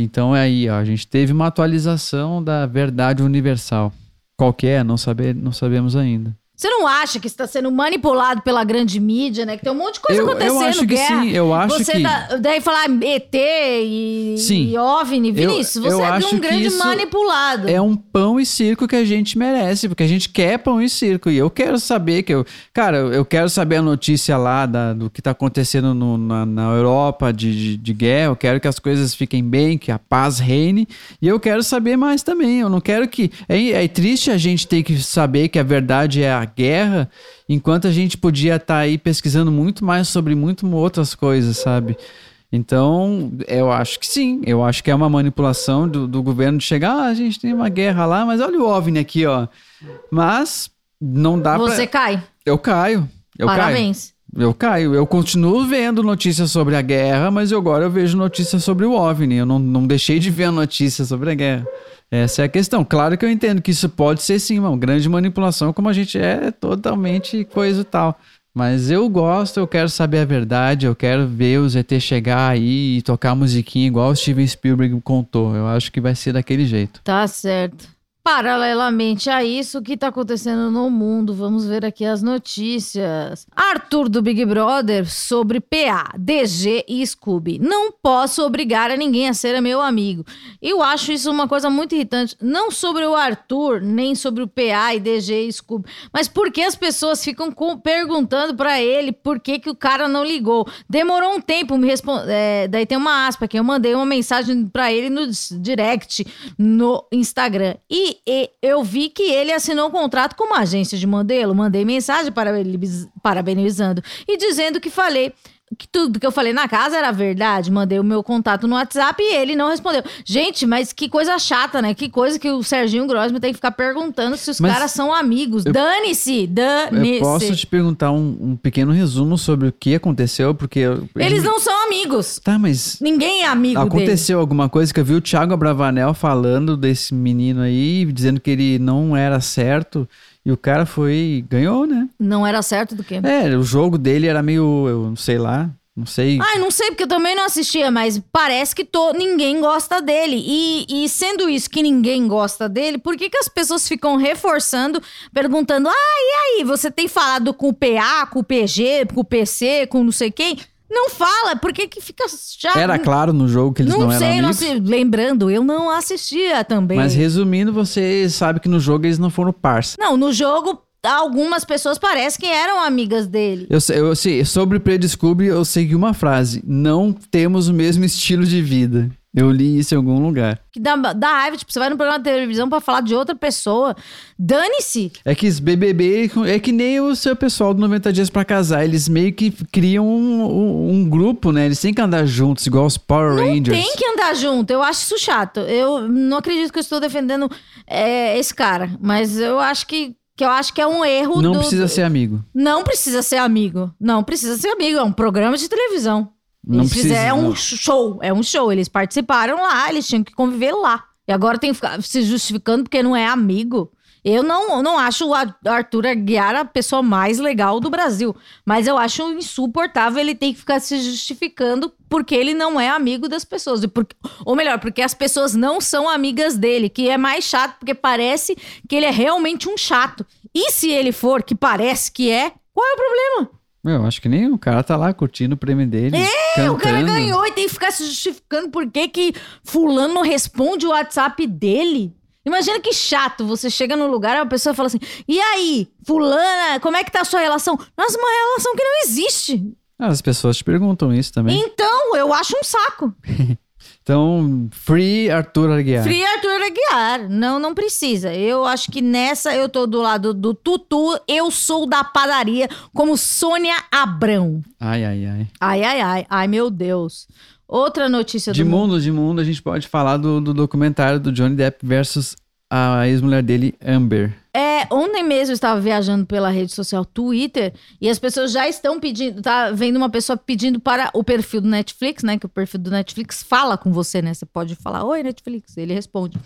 Então 0.00 0.34
é 0.34 0.42
aí, 0.42 0.68
ó, 0.68 0.76
a 0.76 0.84
gente 0.84 1.08
teve 1.08 1.32
uma 1.32 1.48
atualização 1.48 2.42
da 2.42 2.64
verdade 2.66 3.20
universal. 3.20 3.92
Qual 4.36 4.54
que 4.54 4.68
é? 4.68 4.84
Não, 4.84 4.96
saber, 4.96 5.34
não 5.34 5.50
sabemos 5.50 5.96
ainda. 5.96 6.38
Você 6.58 6.68
não 6.68 6.88
acha 6.88 7.20
que 7.20 7.28
está 7.28 7.46
sendo 7.46 7.70
manipulado 7.70 8.42
pela 8.42 8.64
grande 8.64 8.98
mídia, 8.98 9.46
né? 9.46 9.56
Que 9.56 9.62
tem 9.62 9.72
um 9.72 9.76
monte 9.76 9.94
de 9.94 10.00
coisa 10.00 10.20
Eu- 10.20 10.26
eu 10.26 10.32
acontecendo, 10.32 10.64
acho 10.64 10.78
que 10.80 10.86
guerra. 10.86 11.22
sim, 11.22 11.30
eu 11.30 11.54
acho 11.54 11.78
você 11.78 11.92
que- 11.92 12.02
Tá, 12.02 12.36
daí 12.40 12.60
falar 12.60 12.86
ET 13.00 13.32
e, 13.84 14.34
Sim. 14.38 14.70
e 14.72 14.76
OVNI. 14.76 15.28
Eu- 15.28 15.34
Vinícius, 15.34 15.84
eu 15.84 15.92
você 15.92 16.02
é 16.02 16.06
acho 16.06 16.34
um 16.34 16.40
grande 16.40 16.68
manipulado. 16.70 17.68
É 17.68 17.80
um 17.80 17.94
pão 17.94 18.40
e 18.40 18.44
circo 18.44 18.88
que 18.88 18.96
a 18.96 19.04
gente 19.04 19.38
merece, 19.38 19.88
porque 19.88 20.02
a 20.02 20.06
gente 20.08 20.28
quer 20.30 20.58
pão 20.58 20.82
e 20.82 20.88
circo. 20.88 21.30
E 21.30 21.36
eu 21.38 21.48
quero 21.48 21.78
saber 21.78 22.24
que 22.24 22.34
eu. 22.34 22.44
Cara, 22.74 22.96
eu 22.96 23.24
quero 23.24 23.48
saber 23.48 23.76
a 23.76 23.82
notícia 23.82 24.36
lá 24.36 24.66
da- 24.66 24.92
do 24.94 25.08
que 25.08 25.22
tá 25.22 25.30
acontecendo 25.30 25.94
no- 25.94 26.18
na, 26.18 26.44
na 26.44 26.70
Europa 26.72 27.32
de, 27.32 27.54
de, 27.54 27.76
de 27.76 27.92
guerra. 27.94 28.30
Eu 28.32 28.36
quero 28.36 28.58
que 28.60 28.66
as 28.66 28.80
coisas 28.80 29.14
fiquem 29.14 29.44
bem, 29.44 29.78
que 29.78 29.92
a 29.92 29.98
paz 29.98 30.40
reine. 30.40 30.88
E 31.22 31.28
eu 31.28 31.38
quero 31.38 31.62
saber 31.62 31.96
mais 31.96 32.24
também. 32.24 32.58
Eu 32.58 32.68
não 32.68 32.80
quero 32.80 33.06
que. 33.06 33.30
É, 33.48 33.84
é 33.84 33.86
triste 33.86 34.28
a 34.28 34.36
gente 34.36 34.66
ter 34.66 34.82
que 34.82 34.98
saber 35.00 35.46
que 35.48 35.58
a 35.60 35.62
verdade 35.62 36.20
é 36.20 36.32
a 36.32 36.47
guerra, 36.54 37.10
enquanto 37.48 37.86
a 37.86 37.92
gente 37.92 38.16
podia 38.16 38.56
estar 38.56 38.78
aí 38.78 38.98
pesquisando 38.98 39.50
muito 39.50 39.84
mais 39.84 40.08
sobre 40.08 40.34
muito 40.34 40.68
outras 40.74 41.14
coisas, 41.14 41.56
sabe? 41.56 41.96
Então, 42.50 43.32
eu 43.46 43.70
acho 43.70 44.00
que 44.00 44.06
sim. 44.06 44.40
Eu 44.44 44.64
acho 44.64 44.82
que 44.82 44.90
é 44.90 44.94
uma 44.94 45.08
manipulação 45.08 45.86
do, 45.86 46.08
do 46.08 46.22
governo 46.22 46.58
de 46.58 46.64
chegar, 46.64 46.92
ah, 46.92 47.06
a 47.06 47.14
gente 47.14 47.38
tem 47.38 47.52
uma 47.52 47.68
guerra 47.68 48.06
lá, 48.06 48.24
mas 48.24 48.40
olha 48.40 48.58
o 48.58 48.66
OVNI 48.66 48.98
aqui, 48.98 49.26
ó. 49.26 49.46
Mas 50.10 50.70
não 51.00 51.38
dá 51.38 51.58
Você 51.58 51.86
pra... 51.86 52.00
cai. 52.00 52.22
Eu 52.44 52.58
caio. 52.58 53.08
Eu 53.38 53.46
Parabéns. 53.46 54.12
caio. 54.12 54.18
Eu 54.36 54.54
caio. 54.54 54.94
Eu 54.94 55.06
continuo 55.06 55.66
vendo 55.66 56.02
notícias 56.02 56.50
sobre 56.50 56.76
a 56.76 56.82
guerra, 56.82 57.30
mas 57.30 57.52
agora 57.52 57.84
eu 57.84 57.90
vejo 57.90 58.16
notícias 58.16 58.64
sobre 58.64 58.84
o 58.84 58.92
OVNI. 58.92 59.36
Eu 59.36 59.46
não, 59.46 59.58
não 59.58 59.86
deixei 59.86 60.18
de 60.18 60.30
ver 60.30 60.44
a 60.44 60.52
notícia 60.52 61.04
sobre 61.04 61.30
a 61.30 61.34
guerra. 61.34 61.66
Essa 62.10 62.42
é 62.42 62.44
a 62.46 62.48
questão. 62.48 62.84
Claro 62.84 63.18
que 63.18 63.24
eu 63.24 63.30
entendo 63.30 63.60
que 63.60 63.70
isso 63.70 63.88
pode 63.88 64.22
ser 64.22 64.38
sim 64.38 64.58
uma 64.58 64.76
grande 64.76 65.08
manipulação, 65.08 65.72
como 65.72 65.88
a 65.88 65.92
gente 65.92 66.18
é 66.18 66.50
totalmente 66.50 67.44
coisa 67.44 67.82
e 67.82 67.84
tal. 67.84 68.18
Mas 68.54 68.90
eu 68.90 69.08
gosto, 69.08 69.60
eu 69.60 69.68
quero 69.68 69.88
saber 69.88 70.18
a 70.20 70.24
verdade, 70.24 70.86
eu 70.86 70.96
quero 70.96 71.28
ver 71.28 71.60
os 71.60 71.76
ET 71.76 71.92
chegar 72.00 72.48
aí 72.48 72.98
e 72.98 73.02
tocar 73.02 73.34
musiquinha 73.34 73.86
igual 73.86 74.10
o 74.10 74.16
Steven 74.16 74.46
Spielberg 74.46 75.00
contou. 75.02 75.54
Eu 75.54 75.66
acho 75.68 75.92
que 75.92 76.00
vai 76.00 76.14
ser 76.14 76.32
daquele 76.32 76.64
jeito. 76.64 77.00
Tá 77.04 77.26
certo. 77.26 77.88
Paralelamente 78.30 79.30
a 79.30 79.42
isso, 79.42 79.78
o 79.78 79.82
que 79.82 79.96
tá 79.96 80.08
acontecendo 80.08 80.70
no 80.70 80.90
mundo? 80.90 81.32
Vamos 81.32 81.64
ver 81.64 81.82
aqui 81.82 82.04
as 82.04 82.22
notícias. 82.22 83.46
Arthur 83.56 84.06
do 84.06 84.20
Big 84.20 84.44
Brother 84.44 85.10
sobre 85.10 85.60
PA, 85.60 86.12
DG 86.18 86.84
e 86.86 87.04
Scooby. 87.06 87.58
Não 87.58 87.90
posso 87.90 88.44
obrigar 88.44 88.90
a 88.90 88.98
ninguém 88.98 89.30
a 89.30 89.34
ser 89.34 89.58
meu 89.62 89.80
amigo. 89.80 90.26
Eu 90.60 90.82
acho 90.82 91.10
isso 91.10 91.30
uma 91.30 91.48
coisa 91.48 91.70
muito 91.70 91.94
irritante. 91.94 92.36
Não 92.38 92.70
sobre 92.70 93.06
o 93.06 93.14
Arthur, 93.14 93.80
nem 93.80 94.14
sobre 94.14 94.42
o 94.42 94.46
PA 94.46 94.94
e 94.94 95.00
DG 95.00 95.48
e 95.48 95.52
Scooby. 95.52 95.88
Mas 96.12 96.28
por 96.28 96.52
que 96.52 96.60
as 96.60 96.76
pessoas 96.76 97.24
ficam 97.24 97.50
com- 97.50 97.78
perguntando 97.78 98.54
pra 98.54 98.78
ele 98.78 99.10
por 99.10 99.40
que, 99.40 99.58
que 99.58 99.70
o 99.70 99.74
cara 99.74 100.06
não 100.06 100.22
ligou? 100.22 100.68
Demorou 100.88 101.34
um 101.34 101.40
tempo 101.40 101.78
me 101.78 101.86
responder. 101.88 102.68
daí 102.68 102.84
tem 102.84 102.98
uma 102.98 103.26
aspa 103.26 103.48
que 103.48 103.58
eu 103.58 103.64
mandei 103.64 103.94
uma 103.94 104.04
mensagem 104.04 104.66
pra 104.66 104.92
ele 104.92 105.08
no 105.08 105.26
direct 105.62 106.26
no 106.58 107.02
Instagram. 107.10 107.74
E, 107.90 108.17
e 108.26 108.50
eu 108.62 108.82
vi 108.82 109.08
que 109.08 109.22
ele 109.22 109.52
assinou 109.52 109.88
um 109.88 109.90
contrato 109.90 110.36
com 110.36 110.44
uma 110.44 110.60
agência 110.60 110.98
de 110.98 111.06
modelo. 111.06 111.54
Mandei 111.54 111.84
mensagem 111.84 112.32
parabenizando 113.22 114.02
e 114.26 114.36
dizendo 114.36 114.80
que 114.80 114.90
falei 114.90 115.32
que 115.76 115.86
tudo 115.88 116.18
que 116.20 116.26
eu 116.26 116.30
falei 116.32 116.52
na 116.52 116.68
casa 116.68 116.96
era 116.96 117.10
verdade. 117.10 117.70
Mandei 117.70 117.98
o 117.98 118.04
meu 118.04 118.22
contato 118.22 118.66
no 118.66 118.74
WhatsApp 118.76 119.22
e 119.22 119.34
ele 119.34 119.54
não 119.56 119.68
respondeu. 119.68 120.02
Gente, 120.24 120.64
mas 120.66 120.92
que 120.92 121.08
coisa 121.08 121.38
chata, 121.38 121.82
né? 121.82 121.94
Que 121.94 122.08
coisa 122.08 122.38
que 122.38 122.50
o 122.50 122.62
Serginho 122.62 123.06
Grosman 123.06 123.40
tem 123.40 123.50
que 123.50 123.56
ficar 123.56 123.72
perguntando 123.72 124.36
se 124.36 124.50
os 124.50 124.60
Mas 124.60 124.72
caras 124.72 124.90
são 124.92 125.12
amigos. 125.12 125.64
Dane-se, 125.64 126.46
dane-se. 126.46 127.14
Eu 127.16 127.20
posso 127.20 127.54
te 127.56 127.66
perguntar 127.66 128.10
um, 128.12 128.36
um 128.40 128.56
pequeno 128.56 128.92
resumo 128.92 129.36
sobre 129.36 129.68
o 129.68 129.72
que 129.72 129.94
aconteceu, 129.94 130.54
porque. 130.54 130.78
eu- 130.80 131.08
Eles 131.16 131.42
não 131.42 131.58
são 131.60 131.86
amigos. 131.86 132.40
Tá, 132.42 132.58
mas. 132.58 132.98
Ninguém 133.00 133.42
é 133.42 133.46
amigo 133.48 133.74
dele. 133.80 133.86
Aconteceu 133.88 134.38
alguma 134.40 134.68
coisa 134.68 134.92
que 134.92 135.00
eu 135.00 135.04
vi 135.04 135.14
o 135.14 135.20
Thiago 135.20 135.52
Abravanel 135.54 136.14
falando 136.14 136.76
desse 136.76 137.12
menino 137.14 137.60
aí, 137.62 138.04
dizendo 138.12 138.40
que 138.40 138.50
ele 138.50 138.78
não 138.78 139.16
era 139.16 139.40
certo. 139.40 140.08
E 140.48 140.50
o 140.50 140.56
cara 140.56 140.86
foi. 140.86 141.44
ganhou, 141.46 141.86
né? 141.86 142.08
Não 142.18 142.46
era 142.46 142.62
certo 142.62 142.94
do 142.94 143.04
quê? 143.04 143.20
É, 143.22 143.54
o 143.54 143.62
jogo 143.62 143.98
dele 143.98 144.26
era 144.26 144.42
meio. 144.42 144.88
Eu 144.88 145.02
não 145.10 145.14
sei 145.14 145.36
lá. 145.36 145.68
Não 145.94 146.06
sei. 146.06 146.38
Ai, 146.40 146.58
não 146.58 146.70
sei, 146.70 146.86
porque 146.88 147.02
eu 147.02 147.08
também 147.08 147.34
não 147.34 147.44
assistia, 147.44 147.90
mas 147.90 148.18
parece 148.32 148.74
que 148.74 148.82
to, 148.82 149.12
ninguém 149.12 149.60
gosta 149.60 150.00
dele. 150.00 150.42
E, 150.42 150.86
e 150.88 151.06
sendo 151.06 151.50
isso 151.50 151.68
que 151.68 151.82
ninguém 151.82 152.26
gosta 152.26 152.66
dele, 152.66 152.96
por 152.96 153.14
que, 153.14 153.28
que 153.28 153.36
as 153.36 153.48
pessoas 153.48 153.86
ficam 153.86 154.16
reforçando, 154.16 155.02
perguntando: 155.34 155.86
ah, 155.86 155.92
e 155.92 156.60
aí, 156.60 156.64
você 156.64 156.90
tem 156.90 157.08
falado 157.08 157.52
com 157.52 157.68
o 157.68 157.74
PA, 157.74 158.24
com 158.24 158.38
o 158.38 158.44
PG, 158.44 159.08
com 159.12 159.20
o 159.20 159.24
PC, 159.24 159.86
com 159.88 160.02
não 160.02 160.12
sei 160.12 160.30
quem? 160.30 160.56
Não 160.90 161.10
fala, 161.10 161.54
por 161.56 161.72
que, 161.72 161.88
fica 162.00 162.24
já. 162.58 162.72
Era 162.80 162.98
claro 162.98 163.32
no 163.32 163.46
jogo 163.46 163.74
que 163.74 163.82
eles 163.82 163.92
não, 163.92 164.00
não 164.00 164.10
eram 164.12 164.18
sei, 164.18 164.28
não 164.40 164.48
amigos. 164.48 164.56
sei. 164.56 164.80
Lembrando, 164.80 165.50
eu 165.50 165.62
não 165.62 165.90
assistia 165.90 166.64
também. 166.64 166.96
Mas 166.96 167.14
resumindo, 167.14 167.72
você 167.72 168.28
sabe 168.30 168.58
que 168.60 168.68
no 168.68 168.80
jogo 168.80 169.04
eles 169.06 169.18
não 169.18 169.28
foram 169.28 169.52
parça. 169.52 169.96
Não, 170.00 170.16
no 170.16 170.32
jogo, 170.32 170.80
algumas 171.04 171.64
pessoas 171.64 171.98
parecem 171.98 172.40
que 172.40 172.46
eram 172.46 172.82
amigas 172.82 173.26
dele. 173.26 173.66
Eu, 173.68 173.80
sei- 173.80 173.98
eu 174.00 174.16
sei, 174.16 174.44
sobre 174.44 174.78
eu 175.48 175.64
segui 175.64 175.94
uma 175.94 176.14
frase: 176.14 176.62
não 176.66 177.12
temos 177.12 177.68
o 177.68 177.74
mesmo 177.74 178.04
estilo 178.04 178.44
de 178.44 178.62
vida. 178.62 179.10
Eu 179.34 179.50
li 179.50 179.78
isso 179.78 179.94
em 179.94 179.96
algum 179.98 180.18
lugar. 180.20 180.58
Que 180.72 180.80
dá, 180.80 180.96
dá 180.96 181.28
raiva, 181.32 181.56
tipo, 181.56 181.70
você 181.72 181.78
vai 181.78 181.90
no 181.90 181.96
programa 181.96 182.18
de 182.18 182.24
televisão 182.24 182.68
pra 182.68 182.80
falar 182.80 183.02
de 183.02 183.14
outra 183.14 183.34
pessoa. 183.36 183.94
Dane-se. 184.38 185.12
É 185.24 185.34
que 185.34 185.46
os 185.46 185.58
BBB 185.60 186.30
é 186.46 186.58
que 186.58 186.72
nem 186.72 187.00
o 187.00 187.14
seu 187.14 187.36
pessoal 187.36 187.74
do 187.74 187.80
90 187.80 188.12
Dias 188.12 188.30
pra 188.30 188.44
Casar. 188.44 188.84
Eles 188.84 189.08
meio 189.08 189.32
que 189.32 189.50
criam 189.70 190.06
um, 190.08 190.42
um- 190.44 190.90
um 190.92 191.08
grupo, 191.10 191.52
né? 191.52 191.66
Eles 191.66 191.80
têm 191.80 191.92
que 191.92 192.00
andar 192.00 192.24
juntos, 192.24 192.66
igual 192.66 192.86
os 192.86 192.96
Power 192.96 193.34
Rangers. 193.36 193.76
Tem 193.78 193.96
que 193.96 194.06
andar 194.06 194.34
junto. 194.34 194.70
Eu 194.70 194.82
acho 194.82 195.02
isso 195.02 195.18
chato. 195.18 195.60
Eu 195.60 196.08
não 196.08 196.38
acredito 196.38 196.72
que 196.72 196.78
eu 196.78 196.82
estou 196.82 197.00
defendendo 197.00 197.50
é, 197.86 198.38
esse 198.38 198.54
cara, 198.54 198.90
mas 199.00 199.38
eu 199.38 199.58
acho 199.58 199.86
que, 199.86 200.14
que 200.36 200.44
eu 200.44 200.48
acho 200.50 200.72
que 200.72 200.80
é 200.80 200.86
um 200.86 201.04
erro 201.04 201.42
Não 201.42 201.52
do- 201.52 201.58
precisa 201.58 201.86
ser 201.88 202.02
amigo. 202.02 202.42
Não 202.54 202.82
precisa 202.82 203.22
ser 203.22 203.36
amigo. 203.36 203.92
Não 204.00 204.22
precisa 204.24 204.56
ser 204.56 204.68
amigo. 204.68 204.98
É 204.98 205.02
um 205.02 205.12
programa 205.12 205.56
de 205.56 205.68
televisão. 205.68 206.30
Não 206.66 206.80
eles 206.80 206.90
precisa, 206.90 207.14
fizeram 207.14 207.38
um 207.38 207.42
não. 207.48 207.56
show. 207.56 208.18
É 208.22 208.32
um 208.32 208.42
show. 208.42 208.72
Eles 208.72 208.88
participaram 208.88 209.56
lá, 209.62 209.88
eles 209.88 210.06
tinham 210.06 210.22
que 210.24 210.32
conviver 210.34 210.72
lá. 210.72 211.04
E 211.26 211.32
agora 211.32 211.58
tem 211.58 211.70
que 211.70 211.76
ficar 211.76 212.02
se 212.02 212.22
justificando 212.22 212.84
porque 212.84 213.02
não 213.02 213.14
é 213.14 213.26
amigo. 213.26 213.92
Eu 214.24 214.42
não, 214.42 214.82
não 214.82 214.98
acho 214.98 215.26
o 215.26 215.34
Ar- 215.34 215.56
Arthur 215.64 216.06
Aguiar 216.06 216.54
a 216.56 216.64
pessoa 216.64 217.02
mais 217.02 217.38
legal 217.38 217.78
do 217.80 217.88
Brasil. 217.88 218.34
Mas 218.66 218.86
eu 218.86 218.98
acho 218.98 219.22
insuportável 219.32 220.20
ele 220.20 220.34
ter 220.34 220.52
que 220.52 220.58
ficar 220.58 220.80
se 220.80 221.00
justificando 221.00 221.92
porque 222.08 222.34
ele 222.34 222.52
não 222.52 222.80
é 222.80 222.88
amigo 222.88 223.28
das 223.28 223.44
pessoas. 223.44 223.84
Porque- 223.86 224.16
ou 224.44 224.56
melhor, 224.56 224.78
porque 224.80 225.00
as 225.02 225.14
pessoas 225.14 225.54
não 225.54 225.80
são 225.80 226.08
amigas 226.08 226.56
dele, 226.56 226.88
que 226.88 227.08
é 227.08 227.16
mais 227.16 227.44
chato, 227.44 227.78
porque 227.78 227.94
parece 227.94 228.56
que 228.88 228.96
ele 228.96 229.06
é 229.06 229.10
realmente 229.10 229.68
um 229.68 229.76
chato. 229.76 230.26
E 230.54 230.70
se 230.72 230.90
ele 230.90 231.12
for, 231.12 231.42
que 231.42 231.54
parece 231.54 232.10
que 232.10 232.30
é, 232.30 232.50
qual 232.72 232.86
é 232.86 232.92
o 232.92 232.96
problema? 232.96 233.57
Eu 233.84 234.04
acho 234.04 234.20
que 234.20 234.28
nem 234.28 234.50
o 234.50 234.58
cara 234.58 234.82
tá 234.82 234.96
lá 234.96 235.12
curtindo 235.14 235.54
o 235.54 235.58
prêmio 235.58 235.86
dele. 235.86 236.16
É, 236.16 236.70
o 236.70 236.76
cara 236.76 236.98
cantando. 236.98 237.12
ganhou 237.12 237.46
e 237.46 237.52
tem 237.52 237.66
que 237.66 237.72
ficar 237.72 237.90
se 237.90 238.04
justificando 238.04 238.68
por 238.70 238.90
que 238.90 239.08
que 239.08 239.32
fulano 239.64 240.14
não 240.14 240.22
responde 240.22 240.86
o 240.86 240.90
WhatsApp 240.90 241.46
dele. 241.46 242.12
Imagina 242.44 242.80
que 242.80 242.92
chato, 242.92 243.46
você 243.46 243.68
chega 243.70 243.96
no 243.96 244.06
lugar 244.06 244.36
e 244.36 244.40
a 244.40 244.46
pessoa 244.46 244.74
fala 244.74 244.86
assim, 244.86 244.98
e 245.28 245.38
aí, 245.40 245.88
fulana, 246.06 246.80
como 246.80 246.96
é 246.96 247.04
que 247.04 247.12
tá 247.12 247.20
a 247.20 247.24
sua 247.24 247.40
relação? 247.40 247.78
Nossa, 247.96 248.18
uma 248.18 248.30
relação 248.30 248.74
que 248.74 248.82
não 248.84 249.02
existe. 249.02 249.72
Ah, 249.98 250.06
As 250.08 250.22
pessoas 250.22 250.56
te 250.56 250.64
perguntam 250.64 251.12
isso 251.12 251.32
também. 251.32 251.60
Então, 251.60 252.16
eu 252.16 252.32
acho 252.32 252.56
um 252.56 252.64
saco. 252.64 253.12
Então, 254.08 254.70
free 254.70 255.30
Arthur 255.30 255.70
Aguiar. 255.70 256.02
Free 256.02 256.24
Arthur 256.24 256.62
Aguiar. 256.62 257.28
Não, 257.28 257.58
não 257.58 257.74
precisa. 257.74 258.32
Eu 258.32 258.64
acho 258.64 258.90
que 258.90 259.02
nessa 259.02 259.54
eu 259.54 259.68
tô 259.68 259.86
do 259.86 260.00
lado 260.00 260.32
do 260.32 260.54
Tutu, 260.54 261.20
eu 261.28 261.50
sou 261.50 261.86
da 261.86 262.02
padaria, 262.02 262.70
como 262.94 263.18
Sônia 263.18 263.76
Abrão. 263.92 264.62
Ai, 264.80 265.04
ai, 265.04 265.26
ai. 265.26 265.46
Ai, 265.60 265.84
ai, 265.84 266.00
ai. 266.00 266.26
Ai, 266.30 266.48
meu 266.48 266.70
Deus. 266.70 267.28
Outra 267.68 268.08
notícia 268.08 268.50
De 268.50 268.64
do 268.64 268.70
mundo. 268.70 268.92
mundo, 268.92 269.00
de 269.02 269.12
mundo, 269.12 269.40
a 269.42 269.44
gente 269.44 269.60
pode 269.60 269.86
falar 269.86 270.16
do, 270.16 270.40
do 270.40 270.54
documentário 270.54 271.20
do 271.20 271.30
Johnny 271.30 271.54
Depp 271.54 271.84
versus 271.86 272.34
a 272.70 273.06
ex-mulher 273.08 273.42
dele, 273.42 273.74
Amber. 273.84 274.36
É, 274.54 274.86
ontem 274.90 275.22
mesmo 275.22 275.52
eu 275.52 275.54
estava 275.54 275.80
viajando 275.80 276.26
pela 276.26 276.50
rede 276.50 276.72
social 276.72 277.04
Twitter 277.04 277.72
e 278.00 278.08
as 278.08 278.18
pessoas 278.18 278.50
já 278.50 278.68
estão 278.68 278.98
pedindo, 278.98 279.40
tá 279.40 279.70
vendo 279.70 279.96
uma 279.96 280.10
pessoa 280.10 280.36
pedindo 280.36 280.80
para 280.80 281.10
o 281.14 281.22
perfil 281.22 281.60
do 281.60 281.68
Netflix, 281.68 282.22
né? 282.22 282.38
Que 282.38 282.46
o 282.46 282.48
perfil 282.48 282.80
do 282.80 282.90
Netflix 282.90 283.42
fala 283.42 283.78
com 283.78 283.92
você, 283.92 284.20
né? 284.20 284.34
Você 284.34 284.44
pode 284.44 284.74
falar, 284.74 285.04
oi, 285.04 285.22
Netflix, 285.22 285.76
ele 285.76 285.94
responde. 285.94 286.38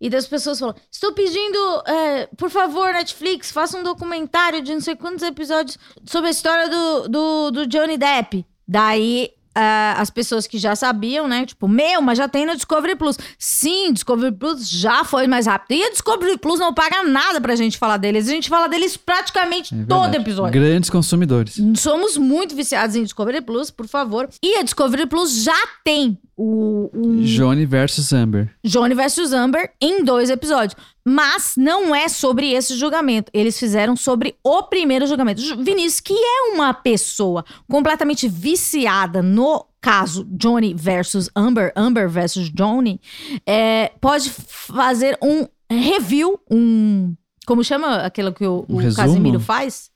E 0.00 0.08
das 0.08 0.26
pessoas 0.26 0.58
falam: 0.58 0.74
Estou 0.90 1.12
pedindo, 1.12 1.58
é, 1.86 2.26
por 2.36 2.50
favor, 2.50 2.92
Netflix, 2.92 3.50
faça 3.50 3.78
um 3.78 3.82
documentário 3.82 4.62
de 4.62 4.72
não 4.72 4.80
sei 4.80 4.94
quantos 4.94 5.24
episódios 5.24 5.78
sobre 6.04 6.28
a 6.28 6.32
história 6.32 6.68
do, 6.68 7.08
do, 7.08 7.50
do 7.50 7.66
Johnny 7.66 7.96
Depp. 7.96 8.46
Daí. 8.66 9.30
Ah, 9.60 9.96
as 9.98 10.08
pessoas 10.08 10.46
que 10.46 10.56
já 10.56 10.76
sabiam, 10.76 11.26
né? 11.26 11.44
Tipo, 11.44 11.66
meu, 11.66 12.00
mas 12.00 12.16
já 12.16 12.28
tem 12.28 12.46
no 12.46 12.54
Discovery 12.54 12.94
Plus. 12.94 13.18
Sim, 13.36 13.92
Discovery 13.92 14.32
Plus 14.32 14.70
já 14.70 15.02
foi 15.02 15.26
mais 15.26 15.46
rápido. 15.46 15.76
E 15.76 15.82
a 15.82 15.90
Discovery 15.90 16.38
Plus 16.38 16.60
não 16.60 16.72
paga 16.72 17.02
nada 17.02 17.40
pra 17.40 17.56
gente 17.56 17.76
falar 17.76 17.96
deles. 17.96 18.28
A 18.28 18.30
gente 18.30 18.48
fala 18.48 18.68
deles 18.68 18.96
praticamente 18.96 19.74
É 19.74 19.84
todo 19.84 20.14
episódio. 20.14 20.52
Grandes 20.52 20.88
consumidores. 20.88 21.60
Somos 21.76 22.16
muito 22.16 22.54
viciados 22.54 22.94
em 22.94 23.02
Discovery 23.02 23.40
Plus, 23.40 23.68
por 23.68 23.88
favor. 23.88 24.28
E 24.40 24.58
a 24.58 24.62
Discovery 24.62 25.06
Plus 25.06 25.42
já 25.42 25.58
tem 25.82 26.16
o, 26.38 26.88
o 26.94 27.22
Johnny 27.24 27.66
versus 27.66 28.12
Amber. 28.12 28.48
Johnny 28.64 28.94
versus 28.94 29.32
Amber 29.32 29.72
em 29.80 30.04
dois 30.04 30.30
episódios. 30.30 30.74
Mas 31.04 31.54
não 31.56 31.94
é 31.94 32.08
sobre 32.08 32.52
esse 32.52 32.76
julgamento. 32.76 33.30
Eles 33.34 33.58
fizeram 33.58 33.96
sobre 33.96 34.36
o 34.44 34.62
primeiro 34.62 35.06
julgamento. 35.06 35.40
Ju- 35.40 35.56
Vinícius, 35.62 36.00
que 36.00 36.14
é 36.14 36.52
uma 36.54 36.72
pessoa 36.72 37.44
completamente 37.68 38.28
viciada 38.28 39.20
no 39.22 39.66
caso 39.80 40.24
Johnny 40.30 40.74
versus 40.74 41.28
Amber, 41.34 41.72
Amber 41.74 42.08
versus 42.08 42.50
Johnny, 42.50 43.00
é, 43.46 43.90
pode 44.00 44.30
fazer 44.30 45.18
um 45.22 45.46
review, 45.70 46.38
um. 46.50 47.14
Como 47.46 47.64
chama 47.64 47.96
aquilo 48.02 48.32
que 48.32 48.46
o, 48.46 48.64
Um 48.68 48.76
o? 48.78 48.94
Casimiro 48.94 49.40
faz? 49.40 49.90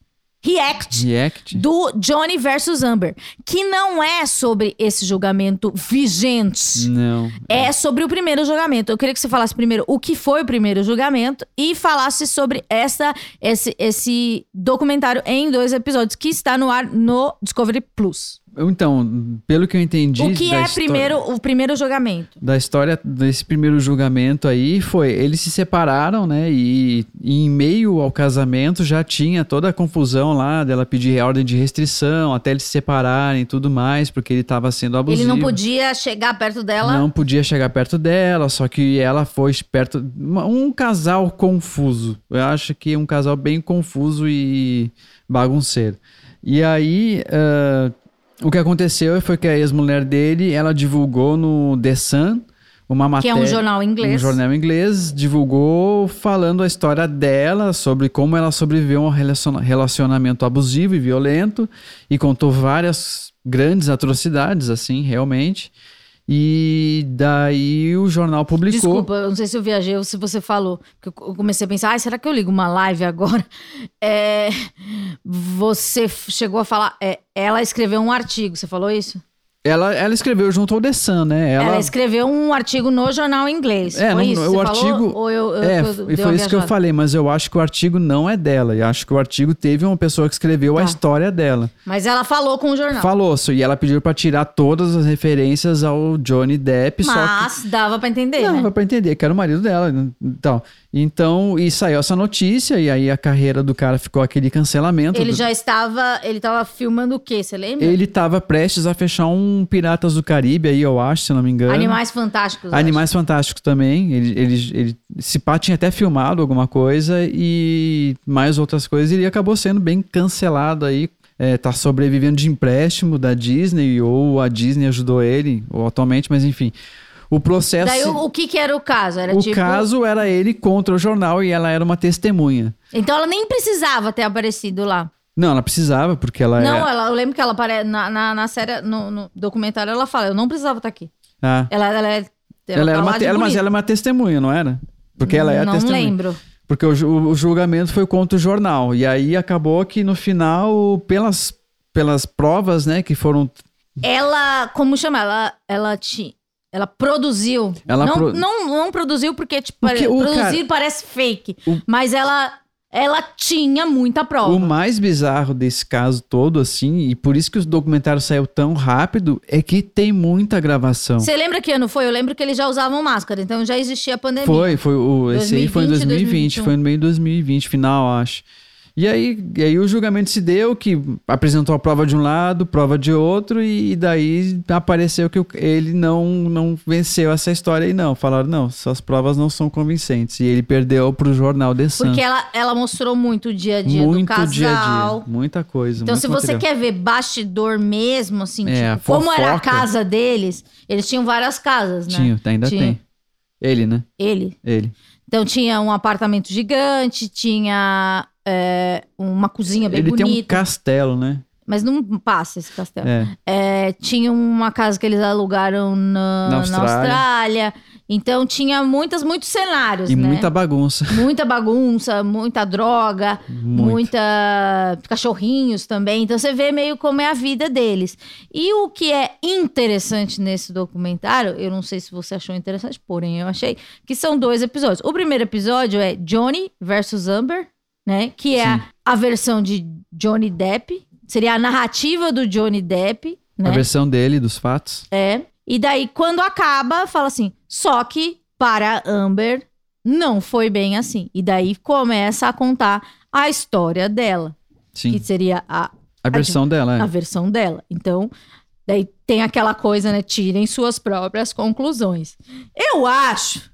React 0.44 1.06
React. 1.06 1.56
do 1.56 1.92
Johnny 1.92 2.36
versus 2.36 2.82
Amber, 2.82 3.14
que 3.44 3.64
não 3.64 4.02
é 4.02 4.26
sobre 4.26 4.74
esse 4.78 5.06
julgamento 5.06 5.72
vigente. 5.74 6.88
Não. 6.88 7.30
É 7.48 7.70
sobre 7.72 8.04
o 8.04 8.08
primeiro 8.08 8.44
julgamento. 8.44 8.90
Eu 8.90 8.98
queria 8.98 9.14
que 9.14 9.20
você 9.20 9.28
falasse 9.28 9.54
primeiro 9.54 9.84
o 9.86 9.98
que 9.98 10.14
foi 10.14 10.42
o 10.42 10.46
primeiro 10.46 10.82
julgamento 10.82 11.46
e 11.56 11.74
falasse 11.74 12.26
sobre 12.26 12.64
essa, 12.68 13.14
esse, 13.40 13.74
esse 13.78 14.46
documentário 14.52 15.22
em 15.24 15.50
dois 15.50 15.72
episódios 15.72 16.16
que 16.16 16.28
está 16.28 16.58
no 16.58 16.70
ar 16.70 16.86
no 16.86 17.34
Discovery 17.42 17.80
Plus. 17.94 18.41
Então, 18.58 19.38
pelo 19.46 19.66
que 19.66 19.76
eu 19.76 19.80
entendi. 19.80 20.22
o 20.22 20.34
que 20.34 20.52
é 20.54 20.62
histó- 20.62 20.74
primeiro 20.74 21.18
o 21.32 21.40
primeiro 21.40 21.74
julgamento? 21.74 22.38
Da 22.40 22.56
história 22.56 22.98
desse 23.02 23.44
primeiro 23.44 23.80
julgamento 23.80 24.46
aí 24.46 24.80
foi. 24.80 25.10
Eles 25.10 25.40
se 25.40 25.50
separaram, 25.50 26.26
né? 26.26 26.50
E, 26.52 27.06
e 27.20 27.44
em 27.44 27.50
meio 27.50 28.00
ao 28.00 28.12
casamento 28.12 28.84
já 28.84 29.02
tinha 29.02 29.44
toda 29.44 29.68
a 29.70 29.72
confusão 29.72 30.32
lá 30.34 30.64
dela 30.64 30.84
pedir 30.84 31.18
ordem 31.22 31.44
de 31.44 31.56
restrição 31.56 32.34
até 32.34 32.50
eles 32.50 32.62
se 32.64 32.68
separarem 32.70 33.42
e 33.42 33.46
tudo 33.46 33.70
mais, 33.70 34.10
porque 34.10 34.32
ele 34.34 34.42
tava 34.42 34.70
sendo 34.70 34.96
abusivo. 34.98 35.22
Ele 35.22 35.28
não 35.28 35.38
podia 35.38 35.94
chegar 35.94 36.38
perto 36.38 36.62
dela. 36.62 36.98
Não 36.98 37.08
podia 37.10 37.42
chegar 37.42 37.70
perto 37.70 37.96
dela, 37.96 38.48
só 38.48 38.68
que 38.68 38.98
ela 38.98 39.24
foi 39.24 39.52
perto. 39.70 40.04
Um 40.18 40.70
casal 40.70 41.30
confuso. 41.30 42.18
Eu 42.30 42.42
acho 42.44 42.74
que 42.74 42.96
um 42.96 43.06
casal 43.06 43.36
bem 43.36 43.60
confuso 43.60 44.28
e 44.28 44.90
bagunceiro. 45.28 45.96
E 46.44 46.62
aí, 46.62 47.22
ah, 47.30 47.90
o 48.42 48.50
que 48.50 48.58
aconteceu 48.58 49.20
foi 49.20 49.36
que 49.36 49.46
a 49.48 49.56
ex-mulher 49.56 50.04
dele, 50.04 50.52
ela 50.52 50.72
divulgou 50.74 51.36
no 51.36 51.76
The 51.80 51.94
Sun 51.94 52.40
uma 52.88 53.06
que 53.06 53.10
matéria. 53.12 53.30
é 53.38 53.42
um 53.42 53.46
jornal 53.46 53.82
inglês. 53.82 54.16
Um 54.16 54.18
jornal 54.18 54.52
inglês 54.52 55.12
divulgou 55.12 56.06
falando 56.08 56.62
a 56.62 56.66
história 56.66 57.08
dela, 57.08 57.72
sobre 57.72 58.08
como 58.08 58.36
ela 58.36 58.50
sobreviveu 58.50 59.02
a 59.04 59.06
um 59.06 59.10
relaciona- 59.10 59.60
relacionamento 59.60 60.44
abusivo 60.44 60.94
e 60.94 60.98
violento, 60.98 61.68
e 62.10 62.18
contou 62.18 62.50
várias 62.50 63.32
grandes 63.44 63.88
atrocidades, 63.88 64.68
assim, 64.68 65.02
realmente. 65.02 65.72
E 66.28 67.04
daí 67.08 67.96
o 67.96 68.08
jornal 68.08 68.44
publicou. 68.44 68.80
Desculpa, 68.80 69.14
eu 69.14 69.28
não 69.28 69.36
sei 69.36 69.46
se 69.46 69.56
eu 69.56 69.62
viajei 69.62 69.96
ou 69.96 70.04
se 70.04 70.16
você 70.16 70.40
falou. 70.40 70.80
Eu 71.04 71.12
comecei 71.12 71.64
a 71.64 71.68
pensar, 71.68 71.90
ai, 71.90 71.98
será 71.98 72.18
que 72.18 72.28
eu 72.28 72.32
ligo 72.32 72.50
uma 72.50 72.68
live 72.68 73.04
agora? 73.04 73.44
É, 74.04 74.48
você 75.24 76.08
chegou 76.08 76.58
a 76.58 76.64
falar, 76.64 76.96
é, 77.00 77.20
ela 77.34 77.62
escreveu 77.62 78.00
um 78.00 78.10
artigo, 78.10 78.56
você 78.56 78.66
falou 78.66 78.90
isso? 78.90 79.22
Ela, 79.64 79.94
ela 79.94 80.12
escreveu 80.12 80.50
junto 80.50 80.74
ao 80.74 80.80
The 80.80 80.92
Sun, 80.92 81.24
né? 81.24 81.52
Ela, 81.52 81.64
Ela, 81.66 81.78
escreveu 81.78 82.26
um 82.26 82.52
artigo 82.52 82.90
no 82.90 83.12
jornal 83.12 83.48
inglês. 83.48 83.96
É, 83.96 84.10
foi 84.10 84.24
isso? 84.26 84.50
o 84.50 84.60
artigo- 84.60 84.90
Falou, 84.90 85.14
ou 85.16 85.30
eu, 85.30 85.50
eu, 85.54 85.62
É, 85.62 85.80
e 86.08 86.16
foi 86.16 86.34
isso 86.34 86.48
que 86.48 86.54
eu 86.56 86.62
falei, 86.62 86.92
mas 86.92 87.14
eu 87.14 87.30
acho 87.30 87.48
que 87.48 87.56
o 87.56 87.60
artigo 87.60 88.00
não 88.00 88.28
é 88.28 88.36
dela. 88.36 88.74
Eu 88.74 88.84
acho 88.86 89.06
que 89.06 89.14
o 89.14 89.18
artigo 89.18 89.54
teve 89.54 89.86
uma 89.86 89.96
pessoa 89.96 90.28
que 90.28 90.34
escreveu 90.34 90.78
a 90.78 90.80
Tá. 90.80 90.86
história 90.88 91.30
dela. 91.30 91.70
Mas 91.86 92.06
ela 92.06 92.24
falou 92.24 92.58
com 92.58 92.70
o 92.72 92.76
jornal. 92.76 93.00
Falou, 93.00 93.36
e 93.52 93.62
ela 93.62 93.76
pediu 93.76 94.00
pra 94.00 94.12
tirar 94.12 94.46
todas 94.46 94.96
as 94.96 95.06
referências 95.06 95.84
ao 95.84 96.18
Johnny 96.18 96.58
Depp, 96.58 97.04
só 97.04 97.12
que 97.12 97.18
Mas 97.18 97.62
dava 97.66 98.00
pra 98.00 98.08
entender, 98.08 98.42
Não, 98.42 98.54
né? 98.56 98.62
vai 98.62 98.70
pra 98.72 98.82
entender 98.82 99.14
que 99.14 99.24
era 99.24 99.32
o 99.32 99.36
marido 99.36 99.60
dela. 99.62 99.94
Então, 100.20 100.60
então, 100.94 101.58
e 101.58 101.70
saiu 101.70 101.98
essa 102.00 102.14
notícia, 102.14 102.78
e 102.78 102.90
aí 102.90 103.10
a 103.10 103.16
carreira 103.16 103.62
do 103.62 103.74
cara 103.74 103.98
ficou 103.98 104.22
aquele 104.22 104.50
cancelamento. 104.50 105.18
Ele 105.18 105.30
do- 105.30 105.36
já 105.36 105.50
estava, 105.50 106.20
ele 106.22 106.38
tava 106.38 106.62
filmando 106.66 107.14
o 107.14 107.18
quê, 107.18 107.42
você 107.42 107.56
lembra? 107.56 107.84
Ele 107.86 108.06
tava 108.06 108.40
prestes 108.42 108.86
a 108.86 108.92
fechar 108.92 109.26
um 109.26 109.64
Piratas 109.64 110.14
do 110.14 110.22
Caribe 110.22 110.68
aí, 110.68 110.82
eu 110.82 111.00
acho, 111.00 111.22
se 111.24 111.32
não 111.32 111.42
me 111.42 111.50
engano. 111.50 111.72
Animais 111.72 112.10
Fantásticos. 112.10 112.72
Animais 112.72 113.10
Fantásticos 113.10 113.62
também. 113.62 114.12
Ele, 114.12 114.30
ele, 114.38 114.70
ele, 114.74 114.96
esse 115.16 115.38
pá 115.38 115.58
tinha 115.58 115.76
até 115.76 115.90
filmado 115.90 116.42
alguma 116.42 116.68
coisa 116.68 117.18
e 117.26 118.14
mais 118.26 118.58
outras 118.58 118.86
coisas. 118.86 119.10
E 119.10 119.14
ele 119.14 119.26
acabou 119.26 119.56
sendo 119.56 119.80
bem 119.80 120.02
cancelado 120.02 120.84
aí. 120.84 121.08
É, 121.38 121.56
tá 121.56 121.72
sobrevivendo 121.72 122.36
de 122.36 122.48
empréstimo 122.48 123.18
da 123.18 123.34
Disney, 123.34 124.00
ou 124.00 124.40
a 124.40 124.46
Disney 124.48 124.86
ajudou 124.86 125.22
ele, 125.22 125.64
ou 125.70 125.86
atualmente, 125.86 126.30
mas 126.30 126.44
enfim. 126.44 126.70
O 127.34 127.40
processo. 127.40 127.86
Daí 127.90 128.04
o, 128.04 128.14
o 128.24 128.30
que 128.30 128.46
que 128.46 128.58
era 128.58 128.76
o 128.76 128.80
caso? 128.80 129.18
Era 129.18 129.34
o 129.34 129.40
tipo... 129.40 129.56
caso 129.56 130.04
era 130.04 130.28
ele 130.28 130.52
contra 130.52 130.94
o 130.94 130.98
jornal 130.98 131.42
e 131.42 131.50
ela 131.50 131.70
era 131.70 131.82
uma 131.82 131.96
testemunha. 131.96 132.74
Então 132.92 133.16
ela 133.16 133.26
nem 133.26 133.46
precisava 133.46 134.12
ter 134.12 134.22
aparecido 134.22 134.84
lá. 134.84 135.10
Não, 135.34 135.52
ela 135.52 135.62
precisava, 135.62 136.14
porque 136.14 136.42
ela 136.42 136.60
Não, 136.60 136.86
é. 136.86 136.90
ela, 136.90 137.06
eu 137.06 137.14
lembro 137.14 137.34
que 137.34 137.40
ela 137.40 137.52
aparece 137.52 137.88
na, 137.88 138.10
na, 138.10 138.34
na 138.34 138.46
série, 138.48 138.82
no, 138.82 139.10
no 139.10 139.30
documentário, 139.34 139.90
ela 139.90 140.06
fala, 140.06 140.26
eu 140.26 140.34
não 140.34 140.46
precisava 140.46 140.76
estar 140.78 140.90
aqui. 140.90 141.10
Ah, 141.40 141.66
Ela, 141.70 141.86
ela 141.86 142.08
é. 142.08 142.26
ela, 142.68 142.90
era 142.90 143.02
tá 143.02 143.08
uma 143.08 143.16
ela- 143.16 143.38
mas 143.38 143.56
ela 143.56 143.68
é 143.68 143.70
uma 143.70 143.82
testemunha, 143.82 144.38
não 144.38 144.52
era? 144.52 144.78
Porque 145.16 145.34
ela 145.34 145.54
é 145.54 145.60
a 145.60 145.64
Não 145.64 145.72
testemunha. 145.72 146.02
lembro. 146.04 146.36
Porque 146.68 146.84
o, 146.84 146.90
o 147.28 147.34
julgamento 147.34 147.92
foi 147.94 148.06
contra 148.06 148.36
o 148.36 148.38
jornal. 148.38 148.94
E 148.94 149.06
aí 149.06 149.34
acabou 149.36 149.82
que 149.86 150.04
no 150.04 150.14
final, 150.14 150.98
pelas, 151.08 151.54
pelas 151.94 152.26
provas, 152.26 152.84
né, 152.84 153.02
que 153.02 153.14
foram. 153.14 153.50
Ela, 154.02 154.68
como 154.68 154.96
chama? 154.98 155.18
Ela, 155.20 155.52
ela 155.66 155.96
te. 155.96 156.36
Ela 156.72 156.86
produziu. 156.86 157.74
Ela 157.86 158.06
não, 158.06 158.14
pro- 158.14 158.32
não, 158.32 158.66
não 158.66 158.90
produziu 158.90 159.34
porque, 159.34 159.60
tipo, 159.60 159.78
Porque 159.80 160.04
produzir 160.08 160.34
cara- 160.36 160.64
parece 160.66 161.04
fake. 161.04 161.54
O- 161.66 161.78
Mas 161.86 162.14
ela, 162.14 162.50
ela 162.90 163.20
tinha 163.36 163.84
muita 163.84 164.24
prova. 164.24 164.52
O 164.54 164.58
mais 164.58 164.98
bizarro 164.98 165.52
desse 165.52 165.84
caso 165.84 166.22
todo, 166.22 166.58
assim, 166.58 167.08
e 167.10 167.14
por 167.14 167.36
isso 167.36 167.50
que 167.50 167.58
o 167.58 167.64
documentário 167.66 168.22
saiu 168.22 168.46
tão 168.46 168.72
rápido, 168.72 169.40
é 169.46 169.60
que 169.60 169.82
tem 169.82 170.12
muita 170.12 170.58
gravação. 170.60 171.20
Você 171.20 171.36
lembra 171.36 171.60
que 171.60 171.70
ano 171.72 171.88
foi? 171.88 172.06
Eu 172.06 172.10
lembro 172.10 172.34
que 172.34 172.42
eles 172.42 172.56
já 172.56 172.66
usavam 172.66 173.02
máscara, 173.02 173.42
então 173.42 173.64
já 173.66 173.76
existia 173.78 174.14
a 174.14 174.18
pandemia. 174.18 174.46
Foi, 174.46 174.76
foi 174.78 174.94
o, 174.94 175.30
esse 175.30 175.54
aí 175.54 175.68
foi 175.68 175.84
em 175.84 175.88
2020, 175.88 176.08
2020, 176.08 176.54
2021. 176.56 176.64
foi 176.64 176.76
no 176.78 176.82
meio 176.82 176.96
de 176.96 177.00
2020, 177.02 177.68
final, 177.68 178.08
acho. 178.18 178.42
E 178.94 179.08
aí, 179.08 179.42
e 179.56 179.62
aí 179.62 179.78
o 179.78 179.88
julgamento 179.88 180.28
se 180.28 180.40
deu, 180.40 180.76
que 180.76 181.00
apresentou 181.26 181.74
a 181.74 181.78
prova 181.78 182.04
de 182.04 182.14
um 182.14 182.20
lado, 182.20 182.66
prova 182.66 182.98
de 182.98 183.10
outro, 183.12 183.62
e 183.62 183.96
daí 183.96 184.60
apareceu 184.68 185.30
que 185.30 185.42
ele 185.54 185.94
não, 185.94 186.26
não 186.26 186.78
venceu 186.86 187.32
essa 187.32 187.50
história 187.50 187.86
aí, 187.86 187.94
não. 187.94 188.14
Falaram, 188.14 188.48
não, 188.48 188.70
suas 188.70 189.00
provas 189.00 189.36
não 189.36 189.48
são 189.48 189.70
convincentes. 189.70 190.40
E 190.40 190.44
ele 190.44 190.62
perdeu 190.62 191.10
pro 191.12 191.32
jornal 191.32 191.74
The 191.74 191.88
Sun. 191.88 192.04
Porque 192.06 192.20
ela, 192.20 192.44
ela 192.52 192.74
mostrou 192.74 193.16
muito 193.16 193.48
o 193.48 193.54
dia 193.54 193.78
a 193.78 193.82
dia 193.82 194.02
muito 194.02 194.26
do 194.26 194.28
casal. 194.28 194.48
dia 194.48 194.70
a 194.70 195.08
dia, 195.14 195.22
muita 195.26 195.64
coisa. 195.64 196.02
Então, 196.02 196.14
se 196.16 196.26
você 196.28 196.52
material. 196.52 196.60
quer 196.60 196.78
ver 196.78 196.92
bastidor 196.92 197.78
mesmo, 197.78 198.42
assim, 198.42 198.68
É, 198.68 198.94
tipo, 198.96 199.06
como 199.06 199.32
era 199.32 199.54
a 199.54 199.60
casa 199.60 200.04
deles, 200.04 200.62
eles 200.86 201.08
tinham 201.08 201.24
várias 201.24 201.58
casas, 201.58 202.06
né? 202.06 202.14
Tinha, 202.14 202.40
ainda 202.44 202.68
Tinha. 202.68 202.80
tem. 202.80 203.00
Ele, 203.58 203.86
né? 203.86 204.02
Ele. 204.18 204.56
Ele. 204.62 204.92
Então 205.26 205.46
tinha 205.46 205.80
um 205.80 205.90
apartamento 205.90 206.52
gigante, 206.52 207.26
tinha 207.26 208.26
é, 208.46 209.04
uma 209.18 209.48
cozinha 209.48 209.88
bem 209.88 210.00
ele 210.00 210.12
tem 210.12 210.24
um 210.26 210.28
bonita. 210.28 210.48
castelo, 210.56 211.16
né? 211.16 211.40
Mas 211.64 211.84
não 211.84 212.02
passa 212.18 212.58
esse 212.58 212.72
castelo. 212.72 213.08
É. 213.08 213.28
É, 213.46 213.92
tinha 213.92 214.32
uma 214.32 214.72
casa 214.72 214.98
que 214.98 215.06
eles 215.06 215.20
alugaram 215.20 215.94
na, 215.94 216.48
Na 216.48 216.50
na 216.50 216.56
Austrália. 216.58 216.92
Austrália. 216.92 217.74
Então 218.08 218.44
tinha 218.44 218.82
muitas, 218.82 219.22
muitos 219.22 219.48
cenários, 219.48 220.10
E 220.10 220.16
né? 220.16 220.26
muita 220.26 220.50
bagunça. 220.50 221.06
Muita 221.14 221.44
bagunça, 221.44 222.22
muita 222.24 222.64
droga, 222.64 223.38
Muito. 223.48 223.82
muita 223.90 224.98
cachorrinhos 225.08 225.86
também. 225.86 226.24
Então 226.24 226.36
você 226.36 226.52
vê 226.52 226.72
meio 226.72 226.96
como 226.96 227.20
é 227.20 227.30
a 227.30 227.32
vida 227.32 227.70
deles. 227.70 228.18
E 228.52 228.74
o 228.74 228.90
que 228.90 229.12
é 229.12 229.36
interessante 229.42 230.40
nesse 230.40 230.72
documentário, 230.72 231.52
eu 231.52 231.70
não 231.70 231.80
sei 231.80 232.00
se 232.00 232.10
você 232.10 232.34
achou 232.34 232.54
interessante, 232.54 233.00
porém 233.06 233.40
eu 233.40 233.46
achei 233.46 233.76
que 234.04 234.14
são 234.16 234.36
dois 234.36 234.62
episódios. 234.62 235.00
O 235.04 235.12
primeiro 235.12 235.44
episódio 235.44 236.00
é 236.00 236.16
Johnny 236.16 236.70
versus 236.80 237.28
Amber, 237.28 237.68
né? 238.06 238.32
Que 238.36 238.56
é 238.56 238.66
a, 238.66 238.88
a 239.04 239.14
versão 239.14 239.62
de 239.62 239.86
Johnny 240.12 240.50
Depp, 240.50 241.06
seria 241.26 241.54
a 241.54 241.58
narrativa 241.58 242.32
do 242.32 242.46
Johnny 242.46 242.82
Depp, 242.82 243.38
né? 243.56 243.70
A 243.70 243.72
versão 243.72 244.08
dele, 244.08 244.40
dos 244.40 244.58
fatos. 244.58 245.04
É. 245.10 245.42
E 245.66 245.78
daí, 245.78 246.08
quando 246.08 246.40
acaba, 246.40 247.06
fala 247.06 247.28
assim: 247.28 247.52
só 247.68 248.02
que 248.04 248.40
para 248.58 249.02
Amber 249.06 249.66
não 250.04 250.40
foi 250.40 250.68
bem 250.68 250.96
assim. 250.96 251.30
E 251.32 251.42
daí 251.42 251.76
começa 251.76 252.48
a 252.48 252.52
contar 252.52 253.02
a 253.30 253.48
história 253.48 254.08
dela, 254.08 254.56
Sim. 254.92 255.12
que 255.12 255.18
seria 255.20 255.64
a, 255.68 255.90
A 256.22 256.30
versão 256.30 256.66
dela, 256.66 257.00
a 257.00 257.04
é. 257.04 257.06
versão 257.06 257.50
dela. 257.50 257.84
Então, 257.88 258.30
daí 258.86 259.08
tem 259.26 259.42
aquela 259.42 259.74
coisa, 259.74 260.10
né? 260.10 260.22
Tirem 260.22 260.66
suas 260.66 260.98
próprias 260.98 261.52
conclusões. 261.52 262.36
Eu 262.76 263.06
acho, 263.06 263.70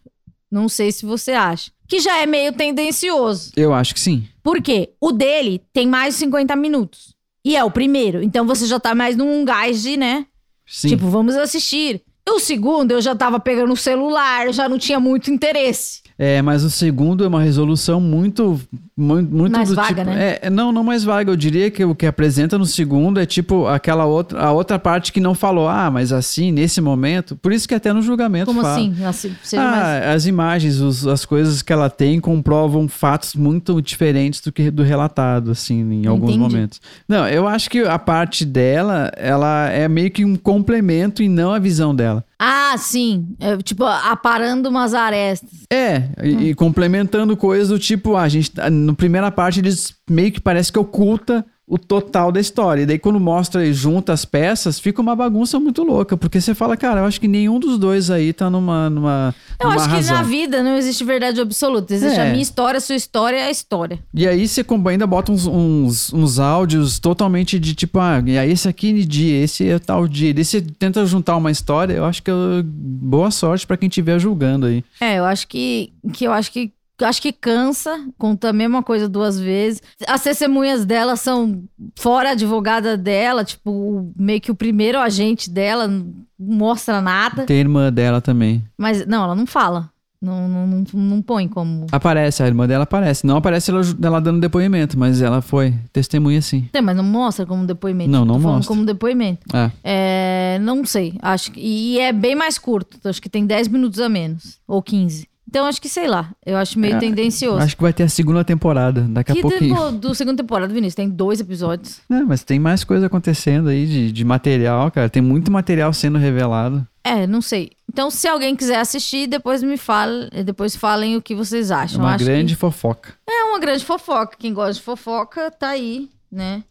não 0.51 0.69
sei 0.69 0.93
se 0.93 1.07
você 1.07 1.33
acha, 1.33 1.71
que 1.88 1.98
já 1.98 2.20
é 2.20 2.27
meio 2.27 2.53
tendencioso. 2.53 3.51
Eu 3.57 3.72
acho 3.72 3.94
que 3.94 4.01
sim. 4.01 4.29
Por 4.42 4.62
quê? 4.62 4.90
O 5.01 5.11
dele 5.11 5.62
tem 5.72 5.87
mais 5.87 6.14
de 6.14 6.20
50 6.20 6.55
minutos. 6.55 7.14
E 7.44 7.57
é 7.57 7.64
o 7.64 7.70
primeiro. 7.70 8.22
Então 8.22 8.46
você 8.46 8.66
já 8.66 8.79
tá 8.79 8.94
mais 8.94 9.16
num 9.16 9.44
gás 9.44 9.83
de, 9.83 9.96
né? 9.96 10.27
Sim. 10.66 10.88
Tipo, 10.88 11.09
vamos 11.09 11.35
assistir. 11.35 12.03
O 12.29 12.38
segundo, 12.38 12.92
eu 12.92 13.01
já 13.01 13.16
tava 13.16 13.40
pegando 13.40 13.72
o 13.72 13.77
celular, 13.77 14.53
já 14.53 14.68
não 14.68 14.79
tinha 14.79 15.01
muito 15.01 15.31
interesse. 15.31 16.03
É, 16.20 16.42
mas 16.42 16.64
o 16.64 16.70
segundo 16.70 17.22
é 17.24 17.28
uma 17.28 17.40
resolução 17.40 18.00
muito. 18.00 18.61
Muito, 18.96 19.33
muito 19.33 19.52
Mais 19.52 19.72
vaga, 19.72 20.02
tipo. 20.02 20.11
né? 20.11 20.38
É, 20.42 20.50
não, 20.50 20.72
não 20.72 20.83
mais 20.83 21.04
vaga. 21.04 21.31
Eu 21.31 21.37
diria 21.37 21.70
que 21.70 21.85
o 21.85 21.94
que 21.94 22.04
apresenta 22.07 22.59
no 22.59 22.66
segundo 22.66 23.20
é 23.20 23.24
tipo 23.24 23.68
aquela 23.68 24.04
outra, 24.04 24.40
a 24.40 24.50
outra 24.50 24.76
parte 24.81 25.12
que 25.12 25.20
não 25.20 25.33
falou, 25.33 25.68
ah, 25.68 25.88
mas 25.88 26.12
assim, 26.12 26.50
nesse 26.50 26.81
momento. 26.81 27.37
Por 27.37 27.52
isso 27.52 27.68
que 27.68 27.74
até 27.74 27.92
no 27.92 28.02
julgamento 28.02 28.46
Como 28.46 28.62
fala. 28.62 28.74
assim? 28.74 28.94
assim? 29.04 29.57
Ah, 29.57 29.70
mais... 29.70 30.07
as 30.16 30.26
imagens, 30.26 30.81
os- 30.81 31.07
as 31.07 31.24
coisas 31.24 31.62
que 31.62 31.72
ela 31.72 31.88
tem 31.88 32.18
comprovam 32.18 32.88
fatos 32.88 33.37
muito 33.37 33.81
diferentes 33.81 34.40
do 34.40 34.50
que 34.50 34.72
do 34.72 34.83
relatado, 34.83 35.52
assim, 35.52 35.81
em 36.02 36.07
alguns 36.07 36.31
Entendi. 36.35 36.40
momentos. 36.54 36.81
Não, 37.09 37.28
eu 37.28 37.46
acho 37.46 37.70
que 37.70 37.78
a 37.85 37.98
parte 37.98 38.44
dela, 38.44 39.12
ela 39.16 39.68
é 39.70 39.87
meio 39.87 40.11
que 40.11 40.24
um 40.24 40.35
complemento 40.35 41.22
e 41.22 41.28
não 41.28 41.52
a 41.52 41.61
visão 41.61 41.94
dela. 41.94 42.24
Ah, 42.38 42.77
sim. 42.79 43.35
É, 43.40 43.57
tipo, 43.57 43.85
aparando 43.85 44.68
umas 44.68 44.94
arestas. 44.94 45.51
É, 45.72 46.11
e, 46.22 46.51
e 46.51 46.55
complementando 46.55 47.37
coisas 47.37 47.68
do 47.68 47.79
tipo, 47.79 48.14
ah, 48.14 48.22
a 48.22 48.29
gente, 48.29 48.53
tá- 48.53 48.70
na 48.70 48.94
primeira 48.94 49.31
parte 49.31 49.59
eles 49.61 49.94
meio 50.09 50.31
que 50.31 50.40
parece 50.40 50.72
que 50.72 50.79
oculta 50.79 51.44
o 51.68 51.76
total 51.78 52.33
da 52.33 52.40
história. 52.40 52.83
E 52.83 52.87
daí 52.87 52.98
quando 52.98 53.20
mostra 53.20 53.64
e 53.66 53.72
junta 53.72 54.12
as 54.12 54.24
peças, 54.24 54.78
fica 54.81 55.02
uma 55.02 55.14
bagunça 55.14 55.61
muito 55.61 55.83
louca, 55.83 56.16
porque 56.16 56.40
você 56.40 56.54
fala, 56.54 56.76
cara, 56.76 57.00
eu 57.00 57.04
acho 57.04 57.20
que 57.20 57.28
nenhum 57.28 57.61
dos 57.61 57.78
dois 57.78 58.11
aí 58.11 58.33
tá 58.33 58.48
numa 58.48 58.88
numa, 58.88 59.35
Eu 59.61 59.68
numa 59.68 59.76
acho 59.76 59.88
que 59.88 59.94
razão. 59.96 60.16
na 60.16 60.22
vida 60.22 60.62
não 60.62 60.76
existe 60.76 61.04
verdade 61.04 61.40
absoluta. 61.40 61.92
Existe 61.94 62.18
É. 62.18 62.22
a 62.28 62.31
minha 62.31 62.42
história, 62.42 62.78
a 62.78 62.81
sua 62.81 62.96
história 62.96 63.37
é 63.37 63.44
a 63.44 63.50
história. 63.50 63.98
E 64.14 64.26
aí 64.26 64.48
você 64.48 64.64
ainda 64.88 65.07
bota 65.07 65.31
uns, 65.31 65.46
uns, 65.46 66.12
uns 66.12 66.38
áudios 66.38 66.98
totalmente 66.98 67.59
de 67.59 67.74
tipo, 67.74 67.98
ah, 67.98 68.22
e 68.26 68.38
aí 68.38 68.50
esse 68.50 68.68
aqui 68.68 68.90
é 69.02 69.04
dia, 69.04 69.42
esse 69.44 69.68
é 69.68 69.78
tal 69.78 70.09
dia. 70.09 70.31
E 70.31 70.33
daí 70.33 70.44
você 70.44 70.61
tenta 70.61 71.04
juntar 71.04 71.37
uma 71.37 71.50
história, 71.50 71.94
eu 71.94 72.04
acho 72.04 72.22
que 72.22 72.31
eu- 72.31 72.62
boa 72.64 73.31
sorte 73.31 73.66
pra 73.66 73.76
quem 73.76 73.88
estiver 73.88 74.18
julgando 74.18 74.66
aí. 74.66 74.83
É, 75.00 75.18
eu 75.18 75.24
acho 75.24 75.46
que, 75.48 75.92
que 76.12 76.24
eu 76.24 76.33
acho 76.33 76.50
que 76.52 76.72
acho 77.04 77.20
que 77.22 77.32
cansa, 77.32 78.00
conta 78.18 78.50
a 78.50 78.52
mesma 78.52 78.82
coisa 78.82 79.08
duas 79.08 79.38
vezes. 79.38 79.82
As 80.06 80.22
testemunhas 80.22 80.84
dela 80.84 81.16
são 81.16 81.62
fora 81.98 82.30
a 82.30 82.32
advogada 82.32 82.96
dela, 82.96 83.44
tipo, 83.44 84.12
meio 84.16 84.40
que 84.40 84.50
o 84.50 84.54
primeiro 84.54 84.98
agente 84.98 85.50
dela 85.50 85.87
não 85.88 86.12
mostra 86.38 87.00
nada. 87.00 87.44
Tem 87.44 87.58
irmã 87.58 87.92
dela 87.92 88.20
também. 88.20 88.62
Mas 88.76 89.06
não, 89.06 89.24
ela 89.24 89.34
não 89.34 89.46
fala. 89.46 89.90
Não, 90.20 90.48
não, 90.48 90.66
não, 90.66 90.84
não 90.94 91.22
põe 91.22 91.46
como. 91.46 91.87
Aparece, 91.92 92.42
a 92.42 92.46
irmã 92.48 92.66
dela 92.66 92.82
aparece. 92.82 93.24
Não 93.24 93.37
aparece 93.37 93.70
ela, 93.70 93.82
ela 94.02 94.20
dando 94.20 94.40
depoimento, 94.40 94.98
mas 94.98 95.22
ela 95.22 95.40
foi 95.40 95.72
testemunha 95.92 96.42
sim. 96.42 96.68
É, 96.72 96.80
mas 96.80 96.96
não 96.96 97.04
mostra 97.04 97.46
como 97.46 97.64
depoimento. 97.64 98.11
Não, 98.11 98.24
não 98.24 98.34
Tô 98.34 98.40
mostra. 98.40 98.66
como 98.66 98.84
depoimento. 98.84 99.46
Ah, 99.52 99.70
É, 99.84 100.58
não 100.61 100.84
sei. 100.84 101.14
Acho 101.22 101.52
que, 101.52 101.61
e 101.61 102.00
é 102.00 102.12
bem 102.12 102.34
mais 102.34 102.58
curto. 102.58 102.98
Acho 103.08 103.22
que 103.22 103.28
tem 103.28 103.46
10 103.46 103.68
minutos 103.68 104.00
a 104.00 104.08
menos. 104.08 104.58
Ou 104.66 104.82
15. 104.82 105.28
Então, 105.48 105.64
acho 105.64 105.80
que, 105.80 105.88
sei 105.88 106.06
lá. 106.06 106.30
Eu 106.44 106.58
acho 106.58 106.78
meio 106.78 106.96
É, 106.96 106.98
tendencioso. 106.98 107.58
acho 107.62 107.74
que 107.74 107.82
vai 107.82 107.92
ter 107.92 108.02
a 108.02 108.08
segunda 108.08 108.44
temporada, 108.44 109.00
daqui 109.08 109.32
a 109.32 109.34
que 109.34 109.40
pouquinho. 109.40 109.74
do, 109.92 110.08
do 110.08 110.14
segunda 110.14 110.42
temporada, 110.42 110.72
Vinícius, 110.74 110.94
tem 110.94 111.08
dois 111.08 111.40
episódios. 111.40 112.00
É, 112.11 112.20
mas 112.20 112.44
tem 112.44 112.58
mais 112.58 112.84
coisa 112.84 113.06
acontecendo 113.06 113.68
aí 113.70 113.87
de, 113.87 114.12
de 114.12 114.24
material, 114.24 114.90
cara. 114.90 115.08
Tem 115.08 115.22
muito 115.22 115.50
material 115.50 115.90
sendo 115.94 116.18
revelado. 116.18 116.87
É, 117.02 117.26
não 117.26 117.40
sei. 117.40 117.70
Então, 117.90 118.11
se 118.11 118.28
alguém 118.28 118.54
quiser 118.54 118.78
assistir, 118.78 119.26
depois 119.26 119.62
me 119.62 119.78
fale, 119.78 120.28
depois 120.44 120.76
falem 120.76 121.16
o 121.16 121.22
que 121.22 121.34
vocês 121.34 121.70
É 121.70 121.74
acham. 121.74 122.00
uma 122.00 122.14
Acho 122.14 122.24
grande 122.26 122.52
que 122.54 122.61
fofoca. 122.61 123.14
é 123.26 123.44
uma 123.44 123.58
grande 123.58 123.84
fofoca. 123.87 124.37
Quem 124.38 124.52
gosta 124.52 124.74
de 124.74 124.82
fofoca 124.82 125.50
tá 125.50 125.68
aí, 125.70 126.11
né? 126.30 126.62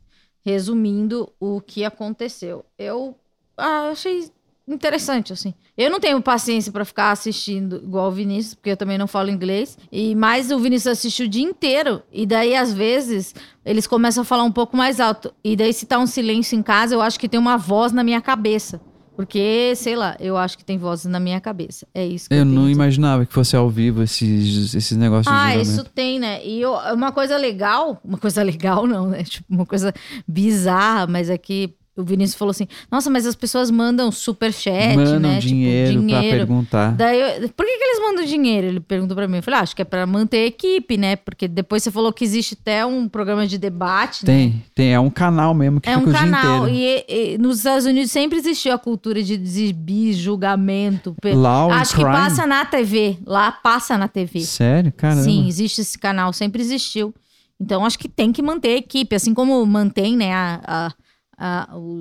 Resumindo 0.45 1.29
o 1.39 1.59
que 1.59 1.83
aconteceu. 1.83 2.63
Eu 2.77 3.15
ah, 3.57 3.89
achei 3.91 4.29
interessante, 4.75 5.31
assim. 5.33 5.53
Eu 5.77 5.89
não 5.89 5.99
tenho 5.99 6.21
paciência 6.21 6.71
pra 6.71 6.83
ficar 6.83 7.11
assistindo 7.11 7.77
igual 7.77 8.09
o 8.09 8.11
Vinícius, 8.11 8.55
porque 8.55 8.71
eu 8.71 8.77
também 8.77 8.97
não 8.97 9.07
falo 9.07 9.29
inglês. 9.29 9.77
E 9.91 10.15
mais 10.15 10.51
o 10.51 10.59
Vinícius 10.59 10.97
assiste 10.97 11.23
o 11.23 11.27
dia 11.29 11.43
inteiro. 11.43 12.01
E 12.11 12.25
daí, 12.25 12.55
às 12.55 12.73
vezes, 12.73 13.33
eles 13.65 13.85
começam 13.87 14.21
a 14.23 14.25
falar 14.25 14.43
um 14.43 14.51
pouco 14.51 14.75
mais 14.75 14.99
alto. 14.99 15.33
E 15.43 15.55
daí, 15.55 15.71
se 15.73 15.85
tá 15.85 15.97
um 15.99 16.07
silêncio 16.07 16.57
em 16.57 16.63
casa, 16.63 16.95
eu 16.95 17.01
acho 17.01 17.19
que 17.19 17.29
tem 17.29 17.39
uma 17.39 17.57
voz 17.57 17.91
na 17.91 18.03
minha 18.03 18.21
cabeça. 18.21 18.81
Porque, 19.15 19.73
sei 19.75 19.95
lá, 19.95 20.15
eu 20.19 20.37
acho 20.37 20.55
que 20.55 20.63
tem 20.63 20.77
vozes 20.77 21.05
na 21.07 21.19
minha 21.19 21.41
cabeça. 21.41 21.87
É 21.91 22.05
isso 22.05 22.29
que 22.29 22.35
eu, 22.35 22.39
Eu 22.39 22.45
não 22.45 22.69
imaginava 22.69 23.25
que 23.25 23.33
fosse 23.33 23.55
ao 23.55 23.67
vivo 23.67 24.03
esses, 24.03 24.75
esses 24.75 24.95
negócios 24.95 25.33
Ah, 25.35 25.47
de 25.55 25.61
isso 25.61 25.71
julgamento. 25.71 25.91
tem, 25.95 26.19
né? 26.19 26.45
E 26.45 26.61
eu- 26.61 26.73
uma 26.93 27.11
coisa 27.11 27.35
legal, 27.35 27.99
uma 28.05 28.19
coisa 28.19 28.43
legal 28.45 28.85
não, 28.85 29.07
né? 29.07 29.23
Tipo, 29.23 29.51
uma 29.51 29.65
coisa 29.65 29.91
bizarra, 30.27 31.07
mas 31.07 31.31
é 31.31 31.37
que 31.37 31.73
o 31.97 32.03
Vinícius 32.03 32.37
falou 32.37 32.51
assim: 32.51 32.67
nossa, 32.91 33.09
mas 33.09 33.25
as 33.25 33.35
pessoas 33.35 33.69
mandam 33.71 34.11
superchat, 34.11 34.95
Mandam 34.95 35.19
né? 35.19 35.39
dinheiro, 35.39 35.93
tipo, 35.93 36.07
pra 36.07 36.17
dinheiro. 36.19 36.37
perguntar. 36.37 36.91
Daí, 36.93 37.19
eu- 37.19 37.49
por 37.49 37.65
que, 37.65 37.77
que 37.77 37.83
eles 37.83 37.99
mandam 37.99 38.23
dinheiro? 38.25 38.67
Ele 38.67 38.79
perguntou 38.79 39.15
pra 39.15 39.27
mim. 39.27 39.37
Eu 39.37 39.43
falei, 39.43 39.59
ah, 39.59 39.63
acho 39.63 39.75
que 39.75 39.81
é 39.81 39.85
pra 39.85 40.05
manter 40.05 40.37
a 40.37 40.45
equipe, 40.45 40.95
né? 40.97 41.15
Porque 41.15 41.47
depois 41.47 41.83
você 41.83 41.91
falou 41.91 42.13
que 42.13 42.23
existe 42.23 42.57
até 42.61 42.85
um 42.85 43.07
programa 43.09 43.45
de 43.47 43.57
debate, 43.57 44.25
né? 44.25 44.33
Tem, 44.33 44.63
tem. 44.75 44.93
É 44.93 44.99
um 44.99 45.09
canal 45.09 45.53
mesmo 45.53 45.81
que 45.81 45.89
É 45.89 45.93
fica 45.95 46.05
um 46.05 46.09
o 46.09 46.13
dia 46.13 46.21
canal. 46.21 46.67
inteiro. 46.69 47.03
E, 47.09 47.33
e 47.33 47.37
nos 47.37 47.57
Estados 47.57 47.85
Unidos 47.85 48.11
sempre 48.11 48.37
existiu 48.37 48.73
a 48.73 48.77
cultura 48.77 49.21
de 49.23 49.33
exibir 49.33 50.13
julgamento. 50.13 51.15
Law 51.23 51.71
Acho 51.71 51.95
que 51.95 52.01
Crime. 52.01 52.11
passa 52.15 52.45
na 52.47 52.63
TV. 52.65 53.17
Lá 53.25 53.51
passa 53.51 53.97
na 53.97 54.07
TV. 54.07 54.41
Sério? 54.41 54.91
Caramba. 54.95 55.23
Sim, 55.23 55.47
existe 55.47 55.81
esse 55.81 55.97
canal, 55.97 56.31
sempre 56.31 56.61
existiu. 56.61 57.13
Então 57.59 57.83
acho 57.85 57.97
que 57.97 58.07
tem 58.07 58.31
que 58.31 58.41
manter 58.41 58.69
a 58.69 58.77
equipe, 58.77 59.15
assim 59.15 59.33
como 59.33 59.65
mantém, 59.65 60.15
né, 60.15 60.31
a, 60.31 60.61
a- 60.63 60.93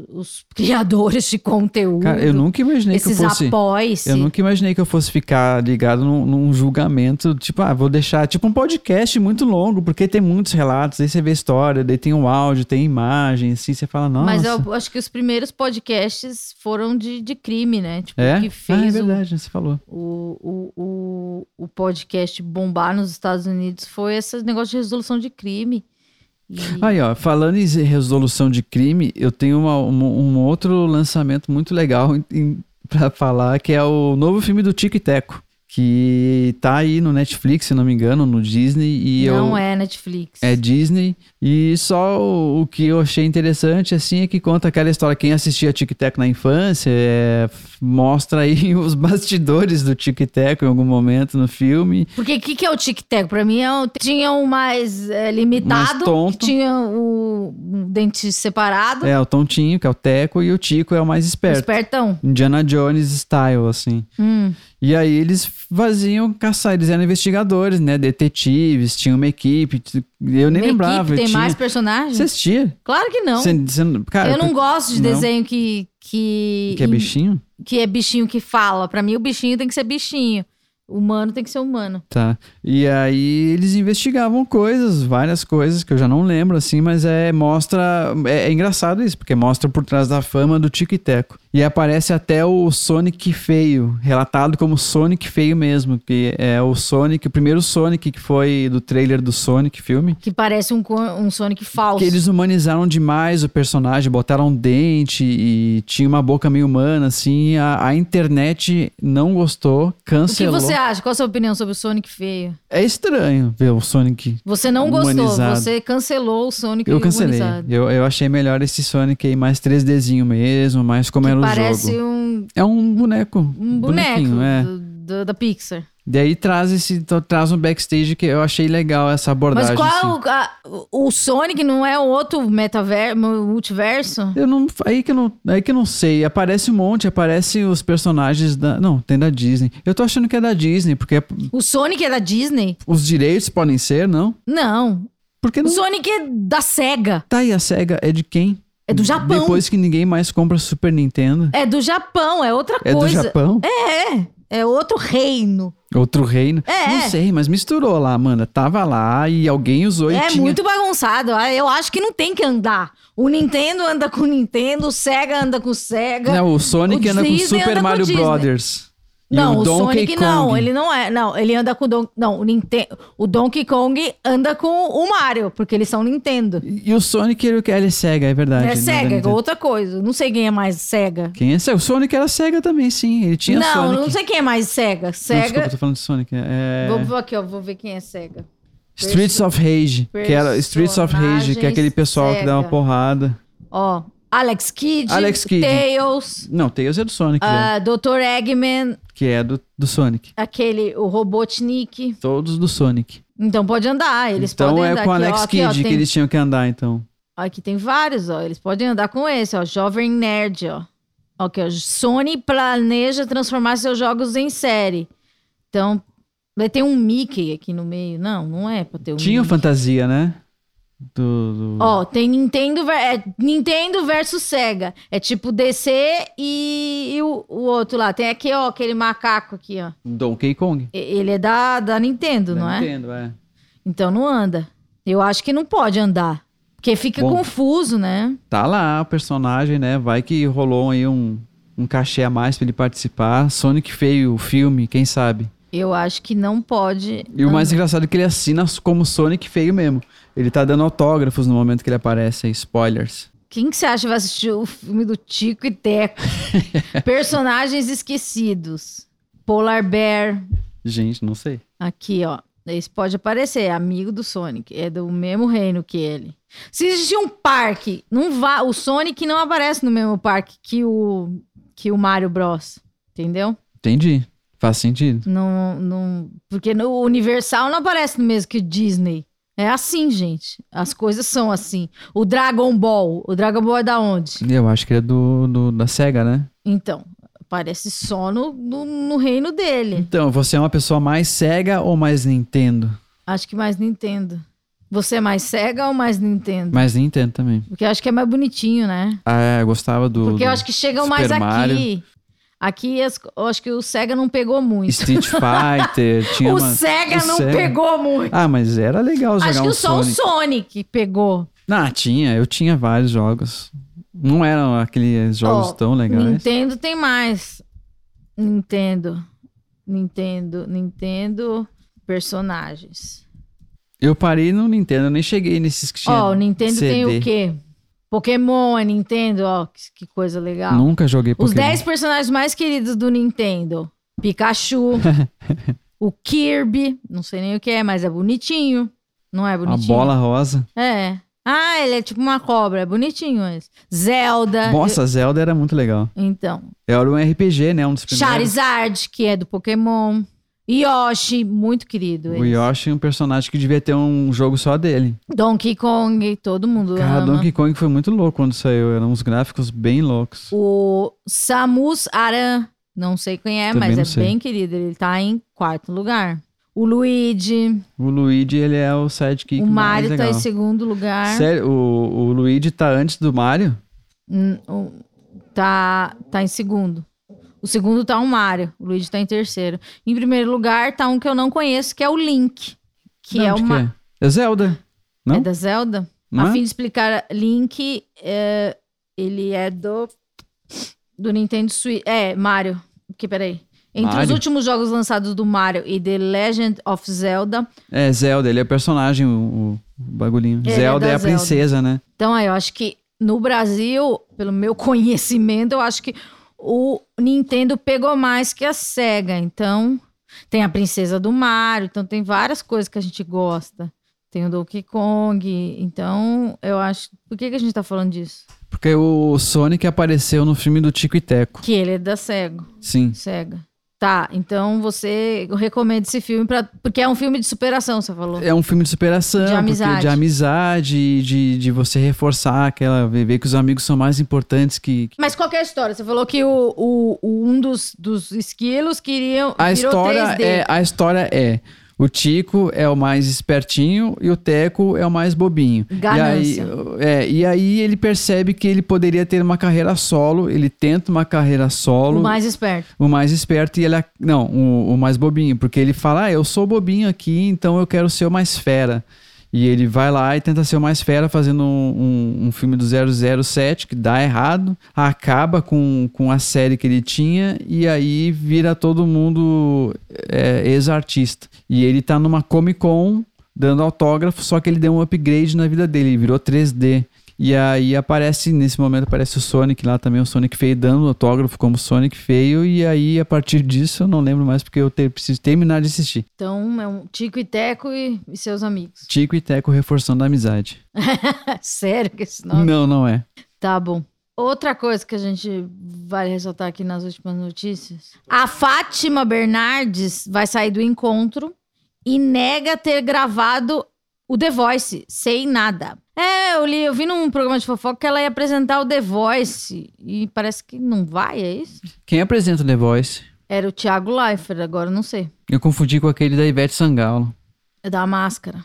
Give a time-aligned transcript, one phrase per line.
[0.09, 2.03] os criadores de conteúdo.
[2.03, 3.47] Cara, eu nunca imaginei que eu fosse.
[3.49, 4.07] apoies.
[4.07, 8.27] Eu nunca imaginei que eu fosse ficar ligado num, num julgamento, tipo, ah, vou deixar,
[8.27, 11.99] tipo um podcast muito longo, porque tem muitos relatos, aí você vê a história, daí
[11.99, 14.25] tem o áudio, tem imagem, assim, você fala, nossa.
[14.25, 18.03] Mas eu acho que os primeiros podcasts foram de, de crime, né?
[18.03, 18.41] Tipo, é?
[18.41, 19.79] que ah, é fez o, verdade, você falou.
[19.87, 25.29] o, o, o, o podcast bombar nos Estados Unidos foi esse negócio de resolução de
[25.29, 25.85] crime.
[26.81, 31.75] Aí, ó, falando em resolução de crime, eu tenho uma- um, um outro lançamento muito
[31.75, 32.11] legal
[32.89, 37.13] pra falar, que é o novo filme do Tico e Teco, que tá aí no
[37.13, 39.57] Netflix, se não me engano, no Disney, e não eu...
[39.57, 40.43] é Netflix.
[40.43, 41.17] É Disney.
[41.43, 45.17] E só o, o que eu achei interessante, assim, é que conta aquela história.
[45.17, 47.51] Quem assistia Tic Tac na infância é,
[47.81, 52.07] mostra aí os bastidores do Tic Tac em algum momento no filme.
[52.15, 53.29] Porque o que, que é o tic-tac?
[53.29, 57.55] Pra mim, é o, tinha o mais é, limitado, Mais tinha o,
[57.89, 61.27] dente separado, É, o Tontinho, que é o Teco, e o Tico é o mais
[61.27, 61.59] esperto.
[61.59, 62.19] espertão.
[62.23, 64.05] Indiana Jones style, assim.
[64.19, 64.53] Hum.
[64.87, 65.45] E aí eles
[65.75, 67.99] faziam caçar, eles eram investigadores, né?
[67.99, 69.83] Detetives, tinha uma equipe.
[70.21, 71.01] Eu nem Uma lembrava.
[71.09, 71.39] equipe, tem tinha...
[71.39, 72.17] mais personagens?
[72.17, 72.77] Você assistia?
[72.85, 73.43] Claro que não.
[73.43, 75.11] Você- você- cara, eu não gosto de não.
[75.11, 77.41] desenho que, que, Que é bichinho?
[77.65, 78.87] que é bichinho que fala.
[78.87, 80.45] Pra mim, o bichinho tem que ser bichinho.
[80.89, 82.03] Humano tem que ser humano.
[82.09, 82.39] Tá.
[82.63, 87.33] E aí eles investigavam coisas, várias coisas que eu já não lembro, assim, mas é
[87.33, 88.15] mostra.
[88.27, 91.39] É, é engraçado isso, porque mostra por trás da fama do Tico e Teco.
[91.53, 97.27] E aparece até o Sonic feio, relatado como Sonic feio mesmo, que é o Sonic,
[97.27, 100.15] o primeiro Sonic que foi do trailer do Sonic filme.
[100.21, 100.83] Que parece um,
[101.19, 101.99] um Sonic falso.
[101.99, 107.07] Que eles humanizaram demais o personagem, botaram um dente e tinha uma boca meio humana,
[107.07, 107.57] assim.
[107.57, 110.61] A, a internet não gostou, O que cancelou.
[110.61, 111.03] você acha?
[111.03, 112.55] Qual a sua opinião sobre o Sonic feio?
[112.71, 115.59] É estranho ver o Sonic Você não gostou, Humanizado.
[115.61, 117.41] você cancelou o Sonic Eu cancelei.
[117.41, 117.67] humanizado.
[117.73, 121.93] Eu, eu achei melhor esse Sonic aí mais 3Dzinho mesmo, mais como era o Parece
[121.93, 122.05] jogo.
[122.05, 123.39] um, É um boneco.
[123.41, 124.63] um boneco bonequinho, é.
[124.63, 125.85] do- do- da Pixar.
[126.09, 129.75] Daí traz esse traz um backstage que eu achei legal essa abordagem.
[129.75, 130.21] Mas qual assim.
[130.25, 134.33] o, a- o Sonic não é outro metaverso, multiverso?
[134.37, 136.25] Eu não, aí que eu não, aí que eu não sei.
[136.25, 139.73] Aparece um monte, aparece os personagens da, não, tem da Disney.
[139.85, 142.77] Eu tô achando que é da Disney, porque é- O Sonic é da Disney?
[142.87, 144.33] os direitos podem ser, não?
[144.47, 145.07] Não.
[145.41, 147.25] Porque O não Sonic é da SEGA.
[147.29, 148.59] tá aí a Sega é de quem?
[148.89, 149.41] É do Japão.
[149.41, 151.51] Depois que ninguém mais compra Super Nintendo.
[151.53, 153.25] É do Japão, é outra É do coisa.
[153.25, 153.61] Japão?
[153.65, 154.27] É, é
[154.65, 155.75] outro reino.
[155.95, 156.63] Outro reino.
[156.67, 156.89] É.
[156.89, 158.47] Não sei, mas misturou lá, mano.
[158.47, 160.43] Tava lá e alguém usou e É tinha.
[160.43, 161.33] muito bagunçado.
[161.35, 162.93] Ah, Eu acho que não tem que andar.
[163.17, 166.33] O Nintendo anda com o Nintendo, o Sega anda com o Sega.
[166.35, 168.07] Não, o Sonic O anda com Disney Super anda Mario.
[168.07, 168.91] Brothers.
[169.29, 170.25] E Não, o, Donkey Sonic Kong.
[170.25, 171.11] não, ele não é.
[171.11, 172.07] Não, ele anda com o Don...
[172.17, 176.63] Não, o Nintendo, o Donkey Kong anda com o Mario, porque eles são Nintendo.
[176.65, 178.67] E o Sonic, ele, ele é Sega, é verdade.
[178.67, 180.01] É não Sega, é outra coisa.
[180.01, 181.33] Não sei quem é mais Sega.
[181.35, 181.77] Quem é Sega?
[181.77, 183.25] O Sonic era Sega também, sim.
[183.25, 184.01] Ele tinha não, Sonic.
[184.01, 185.07] não sei quem é mais Sega.
[185.07, 185.61] Não, desculpa, Sega.
[185.61, 186.31] eu tô falando de Sonic.
[186.33, 186.87] É...
[186.89, 188.45] Vou, vou aqui, ó, vou ver quem é Sega.
[188.95, 190.09] Streets of Rage.
[190.13, 192.71] Que era Streets of Rage, que é aquele pessoal que dá uma Sega.
[192.71, 193.39] porrada.
[193.71, 194.03] Ó,
[194.39, 195.63] Alex Kidd, Alex Kidd.
[195.67, 198.19] Tails, Não, Tails é do Sonic, já, ah, Dr.
[198.21, 200.33] Eggman, que é do, do Sonic.
[200.37, 202.15] aquele, o Robotnik.
[202.21, 203.23] Todos do Sonic.
[203.39, 205.69] Então pode andar, eles então podem é andar com o aqui, ó, Alex aqui, ó,
[205.69, 207.03] Kidd que tem- eles tinham que andar, então.
[207.37, 208.41] Aqui tem vários, ó.
[208.41, 209.65] Eles podem andar com esse, ó.
[209.65, 210.83] Jovem Nerd, ó.
[211.39, 211.69] Ok, ó.
[211.71, 215.07] Sony planeja transformar seus jogos em série.
[215.69, 216.01] Então,
[216.57, 218.19] vai ter um Mickey aqui no meio.
[218.19, 219.49] Não, não é pra ter um Tinha Mickey.
[219.51, 220.35] Fantasia, né?
[220.99, 224.95] Do, do- Ó, tem Nintendo, é Nintendo versus Sega.
[225.11, 225.91] É tipo DC
[226.39, 228.13] e, e o, o outro lá.
[228.13, 229.93] Tem aqui, ó, aquele macaco aqui, ó.
[230.05, 230.89] Donkey Kong.
[230.93, 232.81] Ele é da, da Nintendo, não é?
[232.81, 233.31] Nintendo, é?
[233.85, 234.67] Então não anda.
[235.05, 236.45] Eu acho que não pode andar.
[236.77, 237.37] Porque fica Bom.
[237.37, 238.35] confuso, né?
[238.49, 239.99] Tá lá o personagem, né?
[239.99, 241.39] Vai que rolou aí um,
[241.77, 243.51] um cachê a mais pra ele participar.
[243.51, 245.49] Sonic feio, o filme, quem sabe?
[245.77, 247.25] Eu acho que não pode.
[247.35, 250.01] E o mais engraçado é que ele assina como Sonic feio mesmo.
[250.37, 253.29] Ele tá dando autógrafos no momento que ele aparece spoilers.
[253.49, 256.21] Quem que você acha que vai assistir o filme do Tico e Teco?
[257.05, 259.07] Personagens esquecidos.
[259.45, 260.43] Polar Bear.
[260.85, 261.61] Gente, não sei.
[261.79, 262.39] Aqui, ó.
[262.67, 264.77] Esse pode aparecer, é amigo do Sonic.
[264.77, 266.35] É do mesmo reino que ele.
[266.73, 271.41] Se existir um parque, não vá, o Sonic não aparece no mesmo parque que o,
[271.77, 272.81] que o Mario Bros.
[273.13, 273.57] Entendeu?
[273.79, 274.27] Entendi.
[274.67, 275.29] Faz sentido.
[275.29, 279.25] Não, não, porque no Universal não aparece no mesmo que Disney.
[279.59, 280.63] É assim, gente.
[280.71, 281.89] As coisas são assim.
[282.15, 283.25] O Dragon Ball.
[283.27, 284.33] O Dragon Ball é da onde?
[284.49, 286.47] Eu acho que é do, do- da SEGA, né?
[286.65, 287.05] Então,
[287.41, 289.97] aparece só no, no, no reino dele.
[289.97, 292.91] Então, você é uma pessoa mais SEGA ou mais Nintendo?
[293.27, 294.39] Acho que mais Nintendo.
[294.91, 296.73] Você é mais Sega ou mais Nintendo?
[296.73, 297.61] Mais Nintendo também.
[297.63, 299.19] Porque eu acho que é mais bonitinho, né?
[299.25, 300.27] Ah, é, eu gostava do.
[300.27, 301.41] Porque eu do acho que chegam Super mais.
[301.41, 301.75] Mario.
[301.75, 302.05] Aqui
[303.03, 304.91] as- eu acho que o Sega não pegou muito.
[304.91, 306.33] Street Fighter.
[306.37, 307.53] tinha o uma- Sega o não Sega.
[307.57, 308.33] pegou muito.
[308.35, 310.11] Ah, mas era legal jogar acho que um só Sonic.
[310.11, 311.49] o Sonic pegou.
[311.71, 312.35] Ah, tinha.
[312.35, 313.73] Eu tinha vários jogos.
[314.15, 316.25] Não eram aqueles jogos Ó, tão legais.
[316.25, 317.61] Nintendo tem mais.
[318.37, 319.23] Nintendo.
[319.87, 320.67] Nintendo.
[320.67, 321.67] Nintendo.
[322.07, 323.27] Personagens.
[324.01, 327.19] Eu parei no Nintendo, eu nem cheguei nesses que tinha Ó, o Nintendo tem CD.
[327.19, 327.53] o quê?
[328.17, 330.75] Pokémon é Nintendo, ó, que, que coisa legal.
[330.75, 331.67] Nunca joguei Os Pokémon.
[331.69, 334.93] 10 personagens mais queridos do Nintendo: Pikachu,
[336.01, 338.91] o Kirby, não sei nem o que é, mas é bonitinho.
[339.33, 339.89] Não é A bonitinho?
[339.89, 340.67] bola rosa.
[340.77, 341.19] É.
[341.49, 343.69] Ah, ele é tipo uma cobra, é bonitinho esse.
[343.95, 344.73] Zelda.
[344.73, 346.11] Nossa, Zelda era muito legal.
[346.17, 346.63] eu- Então.
[346.89, 347.87] Era um RPG, né?
[347.87, 348.33] Um dos primeiros.
[348.35, 350.23] Charizard, que é do Pokémon.
[350.69, 352.31] Yoshi, muito querido.
[352.31, 352.55] O esse.
[352.55, 355.15] Yoshi é um personagem que devia ter um jogo só dele.
[355.29, 357.27] Donkey Kong, todo mundo Cara, ama.
[357.35, 358.93] Donkey Kong foi muito louco quando saiu.
[358.93, 360.49] Eram uns gráficos bem loucos.
[360.53, 364.25] O Samus Aran, não sei quem é, Também mas é sei.
[364.25, 364.75] bem querido.
[364.75, 366.41] Ele tá em quarto lugar.
[366.75, 370.31] O Luigi, O Luigi, ele é o sidekick o mais Mario tá legal.
[370.39, 371.27] em segundo lugar.
[371.39, 373.77] Sério, o, o Luigi tá antes do Mario?
[374.29, 374.93] Hum, o-
[375.55, 377.03] Tá, tá em segundo.
[377.67, 379.81] O segundo tá o Mario, o Luigi tá em terceiro.
[380.07, 382.77] Em primeiro lugar tá um que eu não conheço, que é o Link.
[383.21, 383.79] Que Não, é uma.
[384.19, 384.27] que é?
[384.29, 384.79] É Zelda.
[385.25, 385.35] Não?
[385.35, 386.09] É da Zelda?
[386.31, 386.53] Não a é?
[386.53, 388.77] fim de explicar, Link, é,
[389.19, 390.09] ele é do.
[391.19, 392.05] Do Nintendo Switch.
[392.07, 392.81] É, Mario.
[393.19, 393.61] Que peraí.
[393.93, 394.35] Entre os Mario?
[394.35, 397.67] últimos jogos lançados do Mario e The Legend of Zelda.
[397.91, 399.31] É, Zelda, ele é o personagem, o,
[399.73, 400.63] o bagulhinho.
[400.65, 401.37] Ele é Zelda da é, a Zelda.
[401.37, 402.01] princesa, né?
[402.15, 406.15] Então, aí, eu acho que no Brasil, pelo meu conhecimento, eu acho que
[406.67, 409.39] o Nintendo pegou mais que a SEGA.
[409.39, 410.01] Então,
[410.51, 413.93] tem a Princesa do Mario, então tem várias coisas que a gente gosta.
[414.33, 415.77] Tem o Donkey Kong.
[415.79, 417.11] Então, eu acho.
[417.29, 418.45] Por que, que a gente tá falando disso?
[418.69, 421.63] Porque o Sonic apareceu no filme do Tico e Teco.
[421.63, 422.65] Que ele é da SEGA.
[422.81, 423.15] Sim.
[423.15, 423.65] SEGA.
[423.99, 428.43] Tá, então você recomenda esse filme pra, porque é um filme de superação, você falou.
[428.43, 430.01] É um filme de superação, De porque- amizade.
[430.03, 433.07] de amizade, de, de você reforçar aquela.
[433.09, 435.09] ver que os amigos são mais importantes que.
[435.09, 435.95] que- Mas qual que é a história?
[435.95, 439.55] Você falou que o, o- um dos, dos esquilos queriam.
[439.57, 440.43] A história 3D.
[440.43, 440.65] é.
[440.69, 441.61] A história é.
[441.99, 445.87] O Tico é o mais espertinho e o Teco é o mais bobinho.
[445.91, 446.63] Ganância.
[446.63, 450.69] E aí, é, e aí ele percebe que ele poderia ter uma carreira solo, ele
[450.69, 452.21] tenta uma carreira solo.
[452.21, 452.89] O mais esperto.
[452.99, 453.95] O mais esperto e ele.
[453.95, 457.79] ac- Não, o, o mais bobinho, porque ele fala: Ah, eu sou bobinho aqui, então
[457.79, 459.03] eu quero ser o mais fera.
[459.53, 462.77] E ele vai lá e tenta ser o mais fera fazendo um, um, um filme
[462.77, 468.31] do 007 que dá errado, acaba com, com a série que ele tinha e aí
[468.31, 469.95] vira todo mundo
[470.29, 471.49] é, ex-artista.
[471.71, 473.25] E ele tá numa Comic Con
[473.57, 477.07] dando autógrafo, só que ele deu um upgrade na vida dele, ele virou 3D.
[477.39, 481.59] E aí aparece, nesse momento aparece o Sonic lá também, o Sonic feio dando autógrafo
[481.59, 485.11] como Sonic feio, e aí a partir disso eu não lembro mais porque eu te-
[485.11, 486.25] preciso terminar de assistir.
[486.35, 489.01] Então é um Tico e Teco e, e seus amigos.
[489.07, 490.81] Tico e Teco reforçando a amizade.
[491.61, 492.65] Sério que esse nome?
[492.65, 493.25] Não, não é.
[493.61, 494.03] Tá bom.
[494.35, 495.67] Outra coisa que a gente
[496.09, 498.13] vai ressaltar aqui nas últimas notícias.
[498.29, 501.55] A Fátima Bernardes vai sair do encontro
[502.05, 503.85] e nega ter gravado
[504.29, 505.99] o The Voice sem nada.
[506.19, 509.01] É, eu li, eu vi num programa de fofoca que ela ia apresentar o The
[509.01, 511.81] Voice e parece que não vai, é isso?
[512.07, 513.23] Quem apresenta o The Voice?
[513.49, 515.31] Era o Thiago Leifert, agora eu não sei.
[515.51, 517.33] Eu confundi com aquele da Ivete Sangalo.
[517.83, 518.65] É da máscara.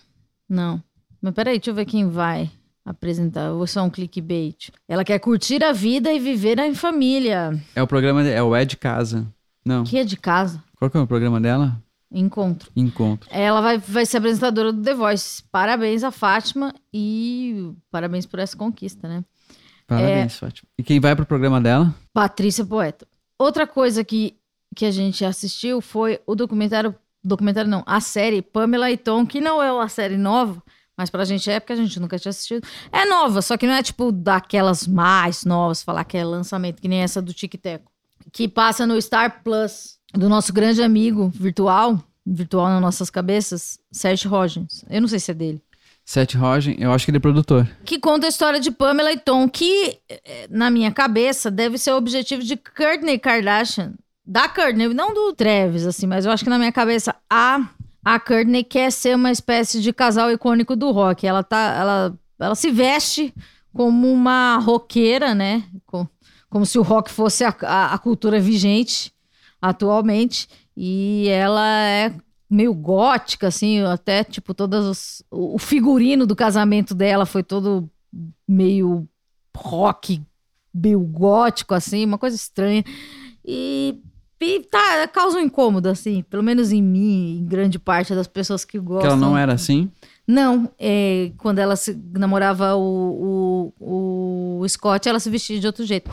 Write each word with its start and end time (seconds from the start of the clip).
Não. 0.49 0.81
Mas 1.21 1.33
peraí, 1.33 1.57
deixa 1.59 1.69
eu 1.69 1.75
ver 1.75 1.85
quem 1.85 2.09
vai 2.09 2.49
apresentar. 2.83 3.51
Ou 3.51 3.67
só 3.67 3.83
um 3.83 3.89
clickbait. 3.89 4.71
Ela 4.87 5.03
quer 5.03 5.19
curtir 5.19 5.63
a 5.63 5.71
vida 5.71 6.11
e 6.11 6.19
viver 6.19 6.57
em 6.57 6.73
família. 6.73 7.51
É 7.75 7.83
o 7.83 7.87
programa, 7.87 8.27
é 8.27 8.41
o 8.41 8.55
É 8.55 8.65
de 8.65 8.75
Casa. 8.77 9.27
Não. 9.63 9.83
Que 9.83 9.99
é 9.99 10.03
de 10.03 10.17
casa. 10.17 10.63
Qual 10.79 10.89
que 10.89 10.97
é 10.97 10.99
o 10.99 11.05
programa 11.05 11.39
dela? 11.39 11.79
Encontro. 12.11 12.69
Encontro. 12.75 13.29
Ela 13.31 13.61
vai, 13.61 13.77
vai 13.77 14.05
ser 14.05 14.17
apresentadora 14.17 14.73
do 14.73 14.81
The 14.83 14.93
Voice. 14.93 15.43
Parabéns 15.51 16.03
a 16.03 16.11
Fátima 16.11 16.73
e 16.93 17.73
parabéns 17.89 18.25
por 18.25 18.39
essa 18.39 18.57
conquista, 18.57 19.07
né? 19.07 19.23
Parabéns, 19.87 20.37
Fátima. 20.37 20.67
E 20.77 20.83
quem 20.83 20.99
vai 20.99 21.15
pro 21.15 21.25
programa 21.25 21.61
dela? 21.61 21.93
Patrícia 22.13 22.65
Poeta. 22.65 23.07
Outra 23.37 23.65
coisa 23.65 24.03
que, 24.03 24.35
que 24.75 24.85
a 24.85 24.91
gente 24.91 25.23
assistiu 25.23 25.81
foi 25.81 26.19
o 26.25 26.35
documentário. 26.35 26.93
Documentário 27.23 27.69
não, 27.69 27.83
a 27.85 27.99
série 27.99 28.41
Pamela 28.41 28.89
e 28.89 28.97
Tom, 28.97 29.25
que 29.25 29.39
não 29.39 29.61
é 29.61 29.71
uma 29.71 29.87
série 29.87 30.17
nova, 30.17 30.61
mas 30.97 31.09
pra 31.09 31.23
gente 31.23 31.49
é 31.51 31.59
porque 31.59 31.73
a 31.73 31.75
gente 31.75 31.99
nunca 31.99 32.17
tinha 32.17 32.31
assistido. 32.31 32.67
É 32.91 33.05
nova, 33.05 33.41
só 33.41 33.57
que 33.57 33.67
não 33.67 33.73
é 33.73 33.83
tipo 33.83 34.11
daquelas 34.11 34.87
mais 34.87 35.45
novas, 35.45 35.83
falar 35.83 36.03
que 36.03 36.17
é 36.17 36.25
lançamento, 36.25 36.81
que 36.81 36.87
nem 36.87 37.01
essa 37.01 37.21
do 37.21 37.33
Tic 37.33 37.53
Teco. 37.61 37.91
Que 38.31 38.47
passa 38.47 38.87
no 38.87 38.99
Star 38.99 39.43
Plus, 39.43 39.99
do 40.13 40.27
nosso 40.29 40.51
grande 40.53 40.81
amigo 40.81 41.29
virtual, 41.33 42.01
virtual 42.25 42.67
nas 42.69 42.81
nossas 42.81 43.09
cabeças, 43.09 43.79
Seth 43.91 44.25
Rogens. 44.25 44.83
Eu 44.89 45.01
não 45.01 45.07
sei 45.07 45.19
se 45.19 45.31
é 45.31 45.33
dele. 45.33 45.61
Seth 46.03 46.33
Rogen, 46.33 46.75
eu 46.79 46.91
acho 46.91 47.05
que 47.05 47.11
ele 47.11 47.17
é 47.17 47.21
produtor. 47.21 47.67
que 47.85 47.99
conta 47.99 48.25
a 48.25 48.29
história 48.29 48.59
de 48.59 48.71
Pamela 48.71 49.11
e 49.11 49.17
Tom, 49.17 49.47
que, 49.47 49.99
eh, 50.09 50.47
na 50.49 50.69
minha 50.69 50.91
cabeça, 50.91 51.49
deve 51.51 51.77
ser 51.77 51.91
o 51.93 51.97
objetivo 51.97 52.41
de 52.43 52.57
Kourtney 52.57 53.17
Kardashian. 53.19 53.93
Da 54.25 54.49
Kourtney, 54.49 54.93
não 54.93 55.13
do 55.13 55.33
Travis, 55.33 55.85
assim, 55.85 56.07
mas 56.07 56.25
eu 56.25 56.31
acho 56.31 56.43
que 56.43 56.49
na 56.49 56.57
minha 56.57 56.71
cabeça 56.71 57.15
a, 57.29 57.69
a 58.03 58.19
Kourtney 58.19 58.63
quer 58.63 58.91
ser 58.91 59.15
uma 59.15 59.31
espécie 59.31 59.79
de 59.81 59.93
casal 59.93 60.31
icônico 60.31 60.75
do 60.75 60.91
rock. 60.91 61.25
Ela, 61.25 61.43
tá, 61.43 61.75
ela, 61.79 62.19
ela 62.39 62.55
se 62.55 62.71
veste 62.71 63.33
como 63.73 64.11
uma 64.11 64.57
roqueira, 64.57 65.33
né? 65.35 65.63
Com- 65.85 66.07
como 66.49 66.65
se 66.65 66.77
o 66.77 66.81
rock 66.81 67.09
fosse 67.09 67.43
a, 67.45 67.55
a, 67.61 67.93
a 67.93 67.97
cultura 67.97 68.39
vigente 68.39 69.13
atualmente. 69.61 70.47
E 70.75 71.27
ela 71.29 71.67
é 71.67 72.13
meio 72.49 72.73
gótica, 72.73 73.47
assim, 73.47 73.81
até, 73.81 74.23
tipo, 74.23 74.53
todas 74.53 74.85
os... 74.85 75.23
O 75.31 75.57
figurino 75.57 76.25
do 76.25 76.35
casamento 76.35 76.93
dela 76.93 77.25
foi 77.25 77.43
todo 77.43 77.89
meio 78.47 79.07
rock, 79.55 80.21
meio 80.73 80.99
gótico, 80.99 81.73
assim, 81.73 82.05
uma 82.05 82.17
coisa 82.17 82.35
estranha. 82.35 82.83
E, 83.45 83.99
e 84.39 84.59
tá, 84.69 85.07
causa 85.07 85.37
um 85.37 85.41
incômodo, 85.41 85.87
assim, 85.87 86.23
pelo 86.23 86.43
menos 86.43 86.71
em 86.71 86.81
mim, 86.81 87.39
em 87.39 87.45
grande 87.45 87.79
parte 87.79 88.13
das 88.13 88.27
pessoas 88.27 88.65
que 88.65 88.79
gostam. 88.79 89.01
Que 89.01 89.07
ela 89.07 89.15
não 89.15 89.37
era 89.37 89.53
assim. 89.53 89.89
Não, 90.27 90.69
é, 90.79 91.31
quando 91.37 91.59
ela 91.59 91.75
se, 91.75 91.97
namorava 92.13 92.75
o, 92.75 93.73
o, 93.79 94.59
o 94.59 94.69
Scott, 94.69 95.07
ela 95.07 95.19
se 95.19 95.29
vestia 95.29 95.59
de 95.59 95.67
outro 95.67 95.85
jeito. 95.85 96.09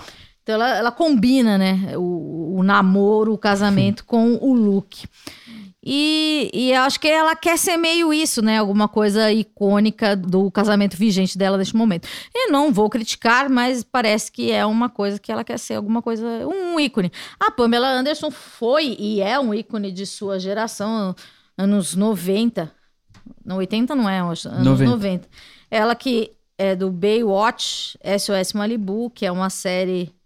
Então 0.49 0.55
ela, 0.55 0.79
ela 0.79 0.91
combina, 0.91 1.59
né, 1.59 1.93
o, 1.95 2.57
o 2.57 2.63
namoro, 2.63 3.35
o 3.35 3.39
casamento 3.39 4.03
com 4.07 4.37
o 4.37 4.55
look. 4.55 5.07
E, 5.85 6.51
e 6.55 6.73
eu 6.73 6.81
acho 6.81 6.99
que 6.99 7.07
ela 7.07 7.37
quer 7.37 7.59
ser 7.59 7.77
meio 7.77 8.15
isso, 8.15 8.41
né? 8.41 8.57
Alguma 8.57 8.89
coisa 8.89 9.31
icônica 9.31 10.17
do 10.17 10.51
casamento 10.51 10.97
vigente 10.97 11.37
dela 11.37 11.59
neste 11.59 11.77
momento. 11.77 12.09
Eu 12.35 12.51
não 12.51 12.73
vou 12.73 12.89
criticar, 12.89 13.51
mas 13.51 13.85
parece 13.85 14.33
que 14.33 14.51
é 14.51 14.65
uma 14.65 14.89
coisa 14.89 15.19
que 15.19 15.31
ela 15.31 15.45
quer 15.45 15.59
ser 15.59 15.75
alguma 15.75 16.01
coisa, 16.01 16.27
um 16.47 16.81
ícone. 16.81 17.13
A 17.39 17.51
Pamela 17.51 17.89
Anderson 17.89 18.31
foi 18.31 18.97
e 18.99 19.21
é 19.21 19.39
um 19.39 19.53
ícone 19.53 19.93
de 19.93 20.07
sua 20.07 20.39
geração, 20.39 21.15
anos 21.59 21.95
90. 21.95 22.73
Não, 23.45 23.57
80 23.57 23.95
não 23.95 24.09
é, 24.09 24.21
anos 24.21 24.45
90. 24.47 24.91
90. 24.91 25.29
Ela 25.71 25.95
que 25.95 26.33
é 26.57 26.75
do 26.75 26.91
Baywatch, 26.91 27.99
SOS 28.19 28.55
Malibu, 28.55 29.11
que 29.11 29.27
é 29.27 29.31
uma 29.31 29.51
série 29.51 30.18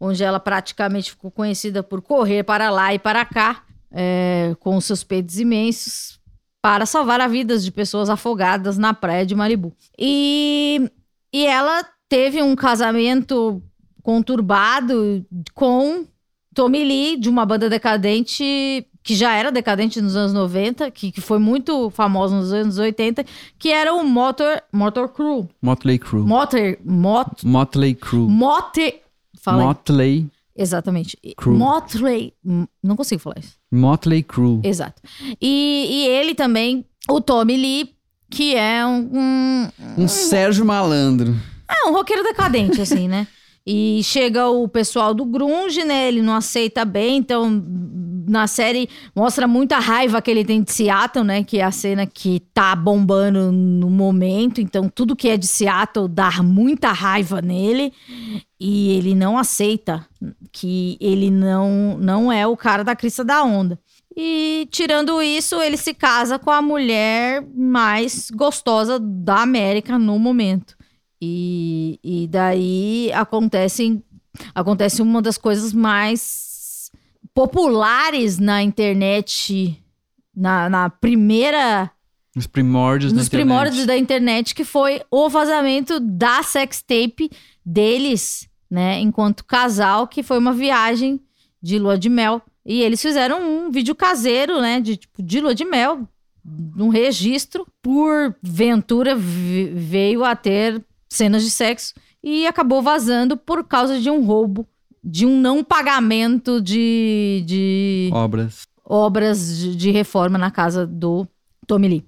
onde 0.00 0.22
ela 0.22 0.38
praticamente 0.38 1.10
ficou 1.10 1.30
conhecida 1.30 1.82
por 1.82 2.02
correr 2.02 2.44
para 2.44 2.70
lá 2.70 2.92
e 2.94 2.98
para 2.98 3.24
cá, 3.24 3.62
é, 3.90 4.54
com 4.60 4.80
seus 4.80 5.02
peitos 5.02 5.38
imensos, 5.38 6.20
para 6.60 6.84
salvar 6.84 7.20
a 7.20 7.28
vidas 7.28 7.64
de 7.64 7.70
pessoas 7.70 8.10
afogadas 8.10 8.76
na 8.76 8.92
praia 8.92 9.24
de 9.24 9.34
Malibu. 9.34 9.72
E, 9.98 10.90
e 11.32 11.46
ela 11.46 11.84
teve 12.08 12.42
um 12.42 12.54
casamento 12.56 13.62
conturbado 14.02 15.24
com 15.54 16.06
Tommy 16.54 16.84
Lee, 16.84 17.16
de 17.16 17.28
uma 17.28 17.44
banda 17.44 17.68
decadente, 17.68 18.86
que 19.02 19.14
já 19.14 19.34
era 19.34 19.52
decadente 19.52 20.00
nos 20.00 20.16
anos 20.16 20.32
90, 20.32 20.90
que, 20.90 21.12
que 21.12 21.20
foi 21.20 21.38
muito 21.38 21.90
famosa 21.90 22.34
nos 22.34 22.52
anos 22.52 22.78
80, 22.78 23.24
que 23.58 23.68
era 23.68 23.92
o 23.94 24.02
Motor, 24.02 24.60
Motor 24.72 25.08
Crew. 25.10 25.48
Motley 25.62 25.98
Crue. 25.98 26.22
Motor, 26.22 26.78
Mot, 26.84 27.46
Motley 27.46 27.94
Crue. 27.94 28.28
Motor... 28.28 28.92
Fala 29.46 29.62
aí. 29.62 29.66
Motley, 29.68 30.30
Exatamente. 30.56 31.16
Crue. 31.36 31.56
Motley. 31.56 32.32
Não 32.82 32.96
consigo 32.96 33.20
falar 33.20 33.38
isso. 33.38 33.52
Motley 33.70 34.22
Crue. 34.24 34.60
Exato. 34.64 35.00
E, 35.40 35.86
e 35.88 36.06
ele 36.08 36.34
também, 36.34 36.84
o 37.08 37.20
Tommy 37.20 37.56
Lee, 37.56 37.94
que 38.28 38.56
é 38.56 38.84
um, 38.84 39.08
um, 39.12 39.68
Um 39.98 40.08
Sérgio 40.08 40.64
Malandro. 40.64 41.32
é 41.70 41.88
um 41.88 41.92
roqueiro 41.92 42.24
decadente, 42.24 42.80
assim, 42.80 43.06
né? 43.06 43.28
E 43.64 44.00
chega 44.02 44.48
o 44.48 44.66
pessoal 44.66 45.14
do 45.14 45.24
grunge, 45.24 45.84
né? 45.84 46.08
Ele 46.08 46.22
não 46.22 46.34
aceita 46.34 46.84
bem, 46.84 47.18
então 47.18 47.64
na 48.26 48.46
série 48.46 48.88
mostra 49.14 49.46
muita 49.46 49.78
raiva 49.78 50.20
que 50.20 50.30
ele 50.30 50.44
tem 50.44 50.62
de 50.62 50.72
Seattle, 50.72 51.24
né? 51.24 51.44
Que 51.44 51.58
é 51.58 51.64
a 51.64 51.70
cena 51.70 52.06
que 52.06 52.40
tá 52.52 52.74
bombando 52.74 53.52
no 53.52 53.90
momento. 53.90 54.60
Então 54.60 54.88
tudo 54.88 55.16
que 55.16 55.28
é 55.28 55.36
de 55.36 55.46
Seattle 55.46 56.08
dá 56.08 56.42
muita 56.42 56.92
raiva 56.92 57.40
nele. 57.40 57.92
E 58.58 58.90
ele 58.96 59.14
não 59.14 59.36
aceita 59.36 60.06
que 60.50 60.96
ele 61.00 61.30
não, 61.30 61.98
não 61.98 62.32
é 62.32 62.46
o 62.46 62.56
cara 62.56 62.82
da 62.82 62.96
crista 62.96 63.24
da 63.24 63.42
onda. 63.42 63.78
E 64.16 64.66
tirando 64.70 65.20
isso, 65.20 65.60
ele 65.60 65.76
se 65.76 65.92
casa 65.92 66.38
com 66.38 66.50
a 66.50 66.62
mulher 66.62 67.46
mais 67.54 68.30
gostosa 68.30 68.98
da 68.98 69.42
América 69.42 69.98
no 69.98 70.18
momento. 70.18 70.74
E, 71.20 72.00
e 72.02 72.26
daí 72.26 73.10
acontecem, 73.12 74.02
acontece 74.54 75.02
uma 75.02 75.20
das 75.20 75.36
coisas 75.36 75.72
mais 75.74 76.45
populares 77.36 78.38
na 78.38 78.62
internet, 78.62 79.78
na, 80.34 80.70
na 80.70 80.88
primeira 80.88 81.90
Os 82.34 82.46
primórdios 82.46 83.12
da 83.12 83.18
nos 83.18 83.26
internet. 83.26 83.44
primórdios 83.46 83.84
da 83.84 83.94
internet, 83.94 84.54
que 84.54 84.64
foi 84.64 85.02
o 85.10 85.28
vazamento 85.28 86.00
da 86.00 86.42
sextape 86.42 87.30
deles, 87.62 88.48
né, 88.70 88.98
enquanto 89.00 89.44
casal, 89.44 90.08
que 90.08 90.22
foi 90.22 90.38
uma 90.38 90.54
viagem 90.54 91.20
de 91.62 91.78
lua 91.78 91.98
de 91.98 92.08
mel. 92.08 92.40
E 92.64 92.80
eles 92.80 93.02
fizeram 93.02 93.66
um 93.66 93.70
vídeo 93.70 93.94
caseiro, 93.94 94.58
né, 94.62 94.80
de, 94.80 94.96
tipo, 94.96 95.22
de 95.22 95.38
lua 95.38 95.54
de 95.54 95.66
mel, 95.66 96.08
um 96.78 96.88
registro. 96.88 97.66
Por 97.82 98.34
ventura, 98.42 99.14
veio 99.14 100.24
a 100.24 100.34
ter 100.34 100.82
cenas 101.06 101.44
de 101.44 101.50
sexo 101.50 101.92
e 102.24 102.46
acabou 102.46 102.80
vazando 102.80 103.36
por 103.36 103.62
causa 103.62 104.00
de 104.00 104.08
um 104.08 104.24
roubo, 104.24 104.66
de 105.08 105.24
um 105.24 105.40
não 105.40 105.62
pagamento 105.62 106.60
de, 106.60 107.44
de 107.46 108.10
Obras. 108.12 108.66
obras 108.84 109.56
de, 109.58 109.76
de 109.76 109.90
reforma 109.92 110.36
na 110.36 110.50
casa 110.50 110.84
do 110.86 111.26
Tommy 111.66 111.88
Lee. 111.88 112.04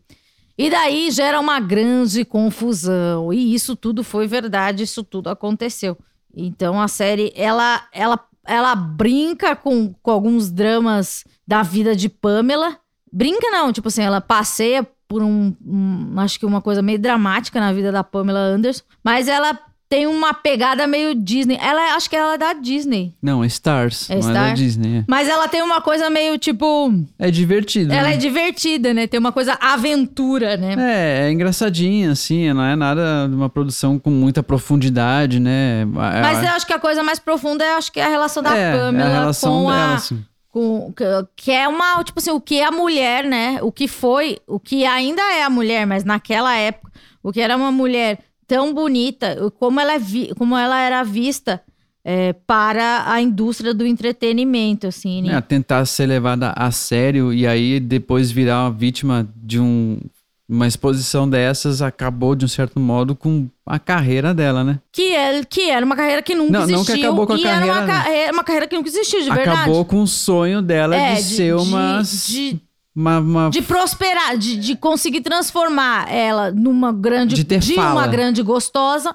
E 0.59 0.68
daí 0.68 1.09
gera 1.12 1.38
uma 1.38 1.61
grande 1.61 2.24
confusão. 2.24 3.32
E 3.32 3.55
isso 3.55 3.76
tudo 3.76 4.03
foi 4.03 4.26
verdade, 4.26 4.82
isso 4.82 5.05
tudo 5.05 5.30
aconteceu. 5.30 5.96
Então 6.36 6.80
a 6.80 6.88
série, 6.88 7.32
ela, 7.36 7.84
ela, 7.92 8.18
ela 8.44 8.74
brinca 8.74 9.55
com, 9.55 9.94
com 10.03 10.11
alguns 10.11 10.51
dramas 10.51 11.24
da 11.46 11.62
vida 11.62 11.94
de 11.94 12.09
Pamela. 12.09 12.76
Brinca 13.12 13.49
não, 13.51 13.72
tipo 13.72 13.86
assim, 13.88 14.03
ela 14.03 14.20
passeia 14.20 14.86
por 15.07 15.22
um, 15.22 15.55
um- 15.64 16.14
acho 16.18 16.38
que 16.38 16.44
uma 16.44 16.61
coisa 16.61 16.82
meio 16.82 16.99
dramática 16.99 17.61
na 17.61 17.72
vida 17.72 17.92
da 17.92 18.03
Pamela 18.03 18.40
Anderson. 18.40 18.82
Mas 19.03 19.28
ela 19.28 19.59
tem 19.89 20.07
uma 20.07 20.34
pegada 20.34 20.86
meio 20.86 21.14
Disney. 21.14 21.59
Ela, 21.61 21.95
acho 21.97 22.11
que 22.11 22.16
ela 22.16 22.34
é 22.34 22.39
da 22.39 22.53
Disney. 22.53 23.14
Não, 23.22 23.43
é 23.43 23.47
Stars. 23.47 24.11
É 24.11 24.16
não 24.18 24.30
é 24.30 24.32
da? 24.32 24.53
Disney. 24.53 25.05
Mas 25.09 25.28
ela 25.28 25.49
tem 25.49 25.62
uma 25.62 25.80
coisa 25.80 26.11
meio 26.11 26.36
tipo... 26.39 26.93
É, 27.18 27.28
é 27.28 27.30
divertido. 27.30 27.93
Ela 27.93 28.09
né? 28.09 28.14
é 28.14 28.16
divertida, 28.18 28.93
né? 28.93 29.07
Tem 29.07 29.18
uma 29.18 29.32
coisa 29.32 29.57
aventura, 29.61 30.57
né? 30.59 30.74
É, 30.78 31.26
é 31.28 31.32
engraçadinha, 31.32 32.12
assim, 32.12 32.53
não 32.53 32.62
é 32.62 32.76
nada 32.76 33.26
de 33.28 33.34
uma 33.34 33.49
produção 33.49 33.99
com 33.99 34.11
muita 34.11 34.43
profundidade, 34.43 35.41
né? 35.41 35.86
Mas 35.86 36.43
eu 36.43 36.51
acho 36.51 36.66
que 36.66 36.72
a 36.72 36.78
coisa 36.78 37.03
mais 37.03 37.18
profunda 37.18 37.64
é 37.64 37.74
acho 37.74 37.91
que 37.91 37.99
é 38.01 38.05
a 38.05 38.11
relação 38.11 38.43
da 38.43 38.55
é, 38.57 38.72
Pamela 38.76 39.09
é 39.11 39.12
a 39.12 39.20
relação 39.20 39.53
com 39.64 39.70
dela, 39.70 39.82
a. 39.82 39.95
assim. 39.95 40.24
Com, 40.51 40.93
que- 40.93 41.05
que 41.36 41.51
é 41.53 41.68
uma, 41.68 42.03
tipo 42.05 42.18
assim, 42.18 42.30
o 42.30 42.41
que 42.41 42.59
é 42.61 42.64
a 42.66 42.70
mulher, 42.70 43.24
né? 43.24 43.59
O 43.62 43.70
que 43.72 43.86
foi, 43.89 44.39
o 44.47 44.59
que 44.59 44.84
ainda 44.84 45.22
é 45.22 45.43
a 45.43 45.51
mulher, 45.51 45.86
mas 45.86 46.05
naquela 46.05 46.55
época, 46.57 46.91
o 47.22 47.32
que 47.32 47.41
era 47.41 47.57
uma 47.57 47.70
mulher 47.70 48.18
tão 48.49 48.74
bonita, 48.74 49.36
como 49.61 49.78
ela, 49.78 49.92
é 49.94 49.99
vi, 49.99 50.32
como 50.36 50.57
ela 50.57 50.80
era 50.80 51.05
vista 51.05 51.62
é, 52.05 52.32
para 52.32 53.05
a 53.12 53.20
indústria 53.20 53.74
do 53.74 53.84
entretenimento, 53.86 54.86
assim, 54.86 55.22
né? 55.22 55.34
É, 55.36 55.40
tentar 55.42 55.84
ser 55.84 56.07
levada 56.07 56.53
a 56.57 56.70
sério 56.72 57.32
e 57.32 57.46
aí 57.46 57.78
depois 57.78 58.30
virar 58.30 58.62
uma 58.64 58.70
vítima 58.70 59.28
de 59.36 59.61
um, 59.61 59.99
uma 60.49 60.66
exposição 60.66 61.28
dessas 61.28 61.82
acabou, 61.82 62.34
de 62.34 62.46
um 62.46 62.49
certo 62.49 62.80
modo, 62.80 63.14
com 63.14 63.46
a 63.66 63.78
carreira 63.78 64.32
dela, 64.32 64.64
né? 64.64 64.78
Que, 64.90 65.14
é, 65.14 65.44
que 65.44 65.68
era 65.68 65.84
uma 65.84 65.94
carreira 65.94 66.22
que 66.22 66.34
nunca 66.34 66.53
Não, 66.53 66.66
não 66.66 66.74
existiu. 66.76 66.94
que 66.96 67.05
acabou 67.05 67.26
com 67.26 67.34
a 67.34 67.36
e 67.36 67.44
era 67.44 67.66
uma, 67.66 67.74
carreira, 67.74 67.86
né? 67.86 68.03
ca- 68.05 68.11
é 68.11 68.30
uma 68.32 68.44
carreira 68.44 68.66
que 68.66 68.76
nunca 68.76 68.88
existiu, 68.88 69.20
de 69.20 69.28
verdade. 69.30 69.51
Acabou 69.61 69.84
com 69.84 70.01
o 70.03 70.07
sonho 70.07 70.62
dela 70.62 70.96
É, 70.96 71.16
de, 71.16 71.22
ser 71.22 71.55
uma, 71.55 72.01
de, 72.03 72.59
uma, 72.99 73.18
uma- 73.20 73.51
de 73.51 73.62
prosperar, 73.62 74.36
de, 74.36 74.57
de 74.57 74.74
conseguir 74.76 75.20
transformar 75.20 76.12
ela 76.12 76.51
numa 76.51 76.92
grande, 76.92 77.34
De 77.36 77.44
ter 77.44 77.61
uma 77.74 77.74
fala. 77.74 78.07
grande 78.09 78.42
gostosa 78.42 79.14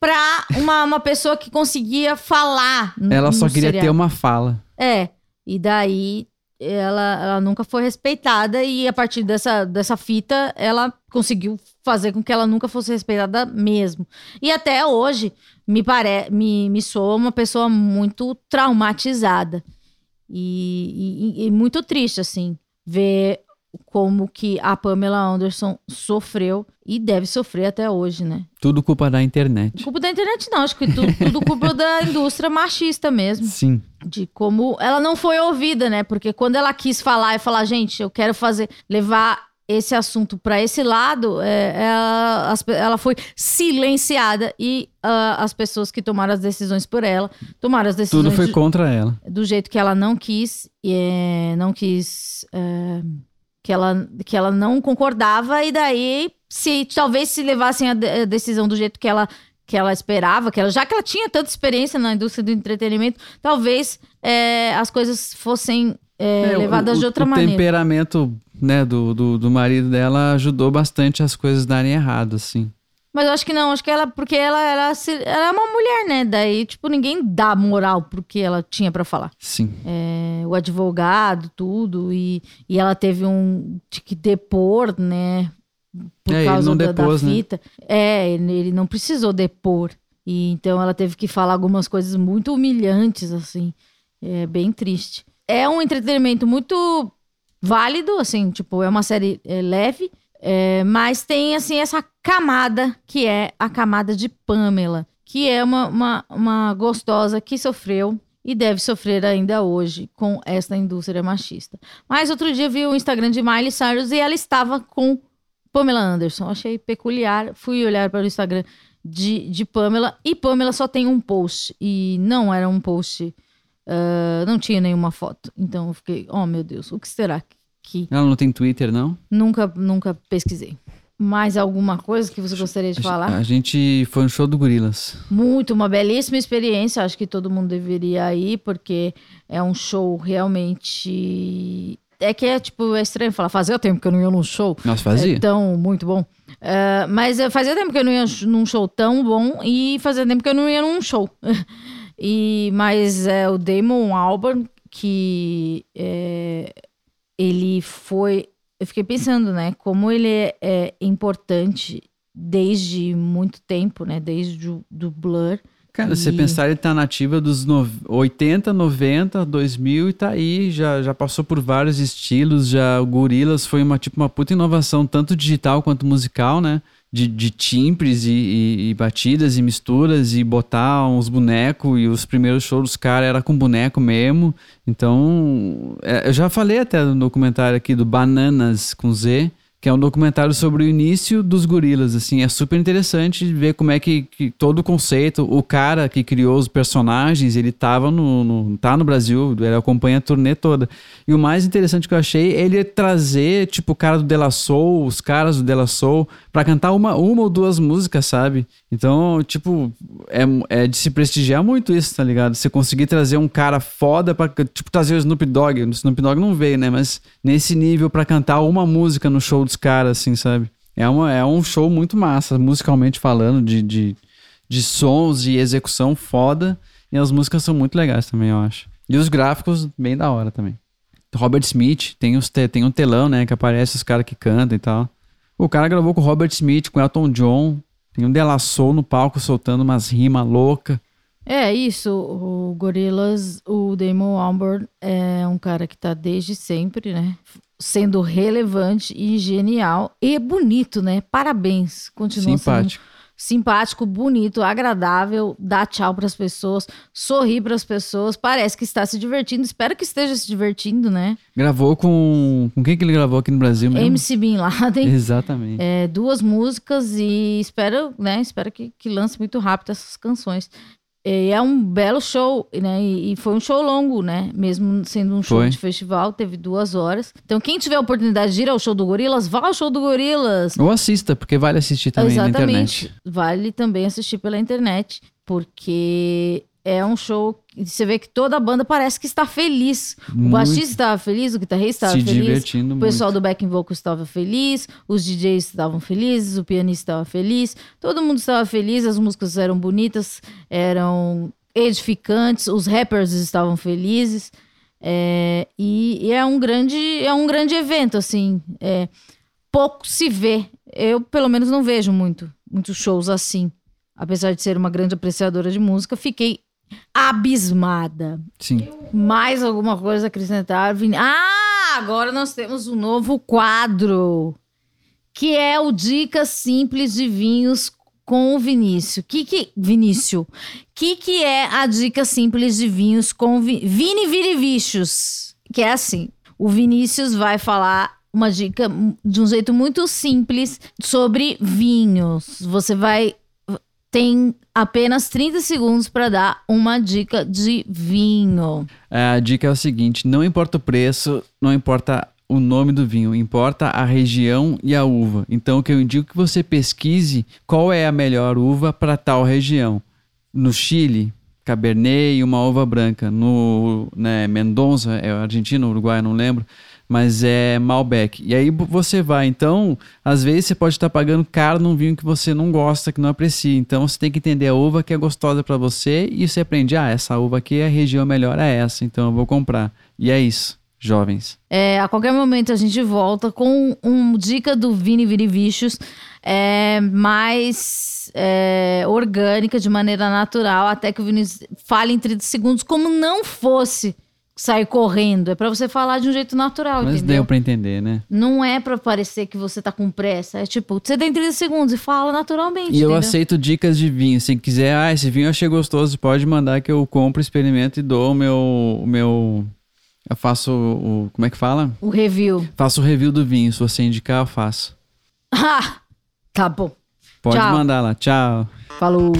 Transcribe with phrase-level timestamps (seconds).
[0.00, 2.94] pra uma, uma pessoa que conseguia falar.
[3.00, 4.60] n- Ela só no queria ter uma fala.
[4.78, 5.10] É,
[5.46, 6.26] e daí
[6.58, 12.22] ela, ela nunca foi respeitada e a partir dessa, dessa fita ela conseguiu fazer com
[12.22, 14.06] que ela nunca fosse respeitada mesmo.
[14.42, 15.32] E até hoje
[15.66, 19.62] me, pare, me, me soa uma pessoa muito traumatizada
[20.28, 22.56] e, e- e muito triste, assim,
[22.90, 23.40] ver
[23.86, 28.44] como que a Pamela Anderson sofreu e deve sofrer até hoje, né?
[28.60, 29.84] Tudo culpa da internet.
[29.84, 33.80] Culpa da internet não, acho que tudo, tudo culpa da indústria machista mesmo Sim.
[34.04, 36.02] de como ela não foi ouvida, né?
[36.02, 40.60] Porque quando ela quis falar e falar, gente, eu quero fazer, levar esse assunto para
[40.60, 46.84] esse lado, é, ela, ela foi silenciada e ah, as pessoas que tomaram as decisões
[46.86, 49.16] por ela tomaram as decisões Tudo foi contra ela.
[49.28, 53.02] do jeito que ela não quis, e, é, não quis é,
[53.62, 58.24] que ela que ela não concordava e daí se talvez se levassem a, de- a
[58.24, 59.28] decisão do jeito que ela
[59.66, 63.20] que ela esperava, que ela já que ela tinha tanta experiência na indústria do entretenimento,
[63.40, 67.52] talvez é, as coisas fossem é, É, o- levadas o, de outra o maneira.
[67.52, 72.70] temperamento né, do, do, do marido dela ajudou bastante as coisas darem errado, assim.
[73.12, 75.66] Mas eu acho que não, acho que ela porque ela era se- ela é uma
[75.72, 76.24] mulher, né?
[76.24, 79.32] Daí tipo ninguém dá moral pro que ela tinha pra falar.
[79.38, 79.68] Sim.
[79.84, 85.50] é, o advogado, tudo, e, e ela teve um tinha que depor, né?
[86.22, 87.32] Por É, causa da, da depôs, né?
[87.32, 87.60] fita.
[87.88, 89.90] É, ele ele não precisou depor.
[90.24, 93.74] E então ela teve que falar algumas coisas muito humilhantes, assim.
[94.22, 95.24] É bem triste.
[95.48, 97.10] É um entretenimento muito
[97.60, 103.26] válido, assim, tipo, é uma série é, leve, é, mas tem, assim, essa camada que
[103.26, 108.80] é a camada de Pamela, que é uma, uma, uma gostosa que sofreu e deve
[108.80, 111.78] sofrer ainda hoje com essa indústria machista.
[112.08, 115.20] Mas outro dia vi o Instagram de Miley Cyrus e ela estava com
[115.72, 116.48] Pamela Anderson.
[116.48, 117.54] Achei peculiar.
[117.54, 118.64] Fui olhar para o Instagram
[119.04, 121.76] de, de Pamela e Pamela só tem um post.
[121.80, 123.34] E não era um post,
[123.86, 125.52] ah, não tinha nenhuma foto.
[125.56, 127.42] Então eu fiquei, oh meu Deus, o que será
[127.82, 128.06] que.
[128.10, 129.16] Ela não tem Twitter, não?
[129.30, 130.76] Nunca, nunca pesquisei.
[131.22, 133.34] Mais alguma coisa que você gostaria de A- falar?
[133.34, 135.18] A gente foi no show do Gorilas.
[135.30, 137.04] Muito, uma belíssima experiência.
[137.04, 139.12] Acho que todo mundo deveria ir, porque
[139.46, 141.98] é um show realmente.
[142.18, 144.76] É que é tipo, é estranho falar, fazia tempo que eu não ia num show.
[144.84, 145.36] Nós fazia?
[145.36, 146.24] É tão muito bom.
[146.60, 150.26] É, mas eh, fazia tempo que eu não ia num show tão bom e fazia
[150.26, 151.28] tempo que eu não ia num show.
[152.20, 156.72] e, mas é, o Damon Albarn, que é,
[157.38, 158.48] ele foi.
[158.78, 159.72] Eu fiquei pensando, né?
[159.78, 162.02] Como ele é, é importante
[162.34, 164.20] desde muito tempo, né?
[164.20, 165.58] Desde o do Blur.
[165.92, 167.86] Cara, você E- pensar, ele tá nativa dos no...
[168.08, 173.66] 80, 90, 2000 e tá aí, já, já passou por vários estilos, já o Gorilas
[173.66, 176.80] foi uma tipo uma puta inovação, tanto digital quanto musical, né?
[177.12, 182.24] De, de timbres e, e- e batidas e misturas e botar uns bonecos e os
[182.24, 184.54] primeiros shows dos caras era com boneco mesmo.
[184.86, 189.50] Então, é, eu já falei até no documentário aqui do Bananas com Z,
[189.80, 193.90] que é um documentário sobre o início dos gorilas, assim, é super interessante ver como
[193.90, 198.44] é que, que todo o conceito, o cara que criou os personagens, ele tava no,
[198.44, 200.86] no tá no Brasil, ele acompanha a turnê toda.
[201.26, 204.50] E o mais interessante que eu achei é ele trazer, tipo, o cara do Della
[204.50, 208.66] Soul, os caras do Della Soul, pra cantar uma, uma ou duas músicas, sabe?
[208.92, 209.90] Então, tipo,
[210.28, 212.54] é, é de se prestigiar muito isso, tá ligado?
[212.54, 215.84] Você conseguir trazer um cara foda pra, tipo, trazer o Snoop Dogg.
[215.84, 216.90] O Snoop Dogg não veio, né?
[216.90, 220.70] Mas nesse nível pra cantar uma música no show dos caras, assim, sabe?
[220.96, 224.16] É, uma, é um show muito massa, musicalmente falando, de, de,
[224.68, 226.78] de sons e execução foda.
[227.12, 228.88] E as músicas são muito legais também, eu acho.
[229.08, 230.78] E os gráficos, bem da hora também.
[231.34, 233.46] Robert Smith, tem, os te- tem um telão, né?
[233.46, 235.08] Que aparece os caras que cantam e tal.
[235.56, 237.78] O cara gravou com Robert Smith, com Elton John.
[238.12, 240.98] Tem um Della Soul no palco soltando umas rimas loucas.
[241.46, 247.36] É isso, o Gorillaz, o Damon Albarn é um cara que tá desde sempre, né?
[247.80, 251.22] Sendo relevante e genial e bonito, né?
[251.22, 252.10] Parabéns.
[252.10, 253.02] Continua Simpático.
[253.02, 253.10] sendo
[253.40, 259.62] simpático, bonito, agradável, dá tchau pras pessoas, sorri pras pessoas, parece que está se divertindo.
[259.62, 261.38] Espero que esteja se divertindo, né?
[261.56, 262.70] Gravou com.
[262.74, 264.06] Com quem que ele gravou aqui no Brasil mesmo?
[264.08, 265.08] MC Bin Laden.
[265.08, 265.82] Exatamente.
[265.82, 270.70] É, duas músicas e espero, né, espero que, que lance muito rápido essas canções.
[271.24, 273.02] E é um belo show, né?
[273.02, 274.50] E, foi um show longo, né?
[274.54, 275.68] Mesmo sendo um show Foi.
[275.68, 277.34] de festival, teve duas horas.
[277.44, 280.00] Então, quem tiver a oportunidade de ir ao show do Gorilas, vá ao show do
[280.00, 280.78] Gorilas.
[280.78, 283.12] Ou assista, porque vale assistir também na internet.
[283.24, 288.84] Vale também assistir pela internet, porque é um show você vê que toda a banda
[288.84, 290.16] parece que está feliz.
[290.28, 290.50] O Muito.
[290.50, 292.44] baixista estava feliz, o guitarrista estava Se feliz.
[292.44, 293.06] divertindo O muito.
[293.06, 298.20] pessoal do backing vocal estava feliz, os DJs estavam felizes, o pianista estava feliz, todo
[298.22, 304.50] mundo estava feliz, as músicas eram bonitas, eram edificantes, os rappers estavam felizes.
[305.00, 309.08] é, e, e é um grande é um grande evento assim é,
[309.72, 313.70] pouco se vê eu pelo menos não vejo muito muitos shows assim
[314.14, 316.60] apesar de ser uma grande apreciadora de música fiquei
[317.14, 318.88] abismada Sim.
[319.12, 320.94] mais alguma coisa a acrescentar?
[320.94, 321.16] Vini?
[321.16, 324.54] Ah, agora nós temos um novo quadro,
[325.34, 327.90] que é o Dicas Simples de Vinhos
[328.24, 329.24] com o Vinícius.
[329.26, 330.46] Que que Vinícius?
[330.94, 335.54] Que que é a dica simples de vinhos com Vi- Vini Virivichos?
[335.72, 336.28] Que é assim,
[336.58, 338.88] o Vinícius vai falar uma dica
[339.24, 342.60] de um jeito muito simples sobre vinhos.
[342.62, 343.34] Você vai
[344.10, 348.86] tem apenas 30 segundos para dar uma dica de vinho.
[349.10, 353.06] É, A dica é o seguinte: não importa o preço, não importa o nome do
[353.06, 355.46] vinho, importa a região e a uva.
[355.48, 359.16] Então, o que eu indico é que você pesquise qual é a melhor uva para
[359.16, 360.02] tal região.
[360.52, 361.32] No Chile,
[361.64, 363.30] Cabernet e uma uva branca.
[363.30, 366.66] No né, Mendonça, é Argentina, Uruguai, não lembro.
[367.10, 368.40] Mas é Malbec.
[368.40, 369.48] E aí você vai.
[369.48, 373.20] Então, às vezes você pode estar pagando caro num vinho que você não gosta, que
[373.20, 373.76] não aprecia.
[373.76, 376.96] Então, você tem que entender a uva que é gostosa para você e você aprende:
[376.96, 379.92] ah, essa uva aqui, a região melhor é essa, então eu vou comprar.
[380.16, 381.58] E é isso, jovens.
[381.68, 385.98] É, a qualquer momento a gente volta com um dica do Vini Virivichos
[386.40, 391.42] é, mais é, orgânica, de maneira natural, até que o Vini
[391.84, 394.14] fale em 30 segundos, como não fosse
[394.60, 395.50] sair correndo.
[395.50, 397.36] É pra você falar de um jeito natural, Mas entendeu?
[397.36, 398.22] deu para entender, né?
[398.28, 400.58] Não é pra parecer que você tá com pressa.
[400.58, 402.90] É tipo, você tem 30 segundos e fala naturalmente.
[402.90, 403.16] E eu entendeu?
[403.16, 404.38] aceito dicas de vinho.
[404.38, 408.02] Se quiser, ah, esse vinho eu achei gostoso, pode mandar que eu compro, experimento e
[408.02, 409.00] dou o meu.
[409.02, 409.66] O meu
[410.28, 411.30] eu faço o.
[411.32, 411.90] Como é que fala?
[411.98, 412.68] O review.
[412.76, 413.72] Faço o review do vinho.
[413.72, 414.94] Se você indicar, eu faço.
[415.52, 415.96] Ah,
[416.52, 416.92] tá bom.
[417.42, 417.72] Pode Tchau.
[417.72, 418.14] mandar lá.
[418.14, 418.68] Tchau.
[418.98, 419.32] Falou.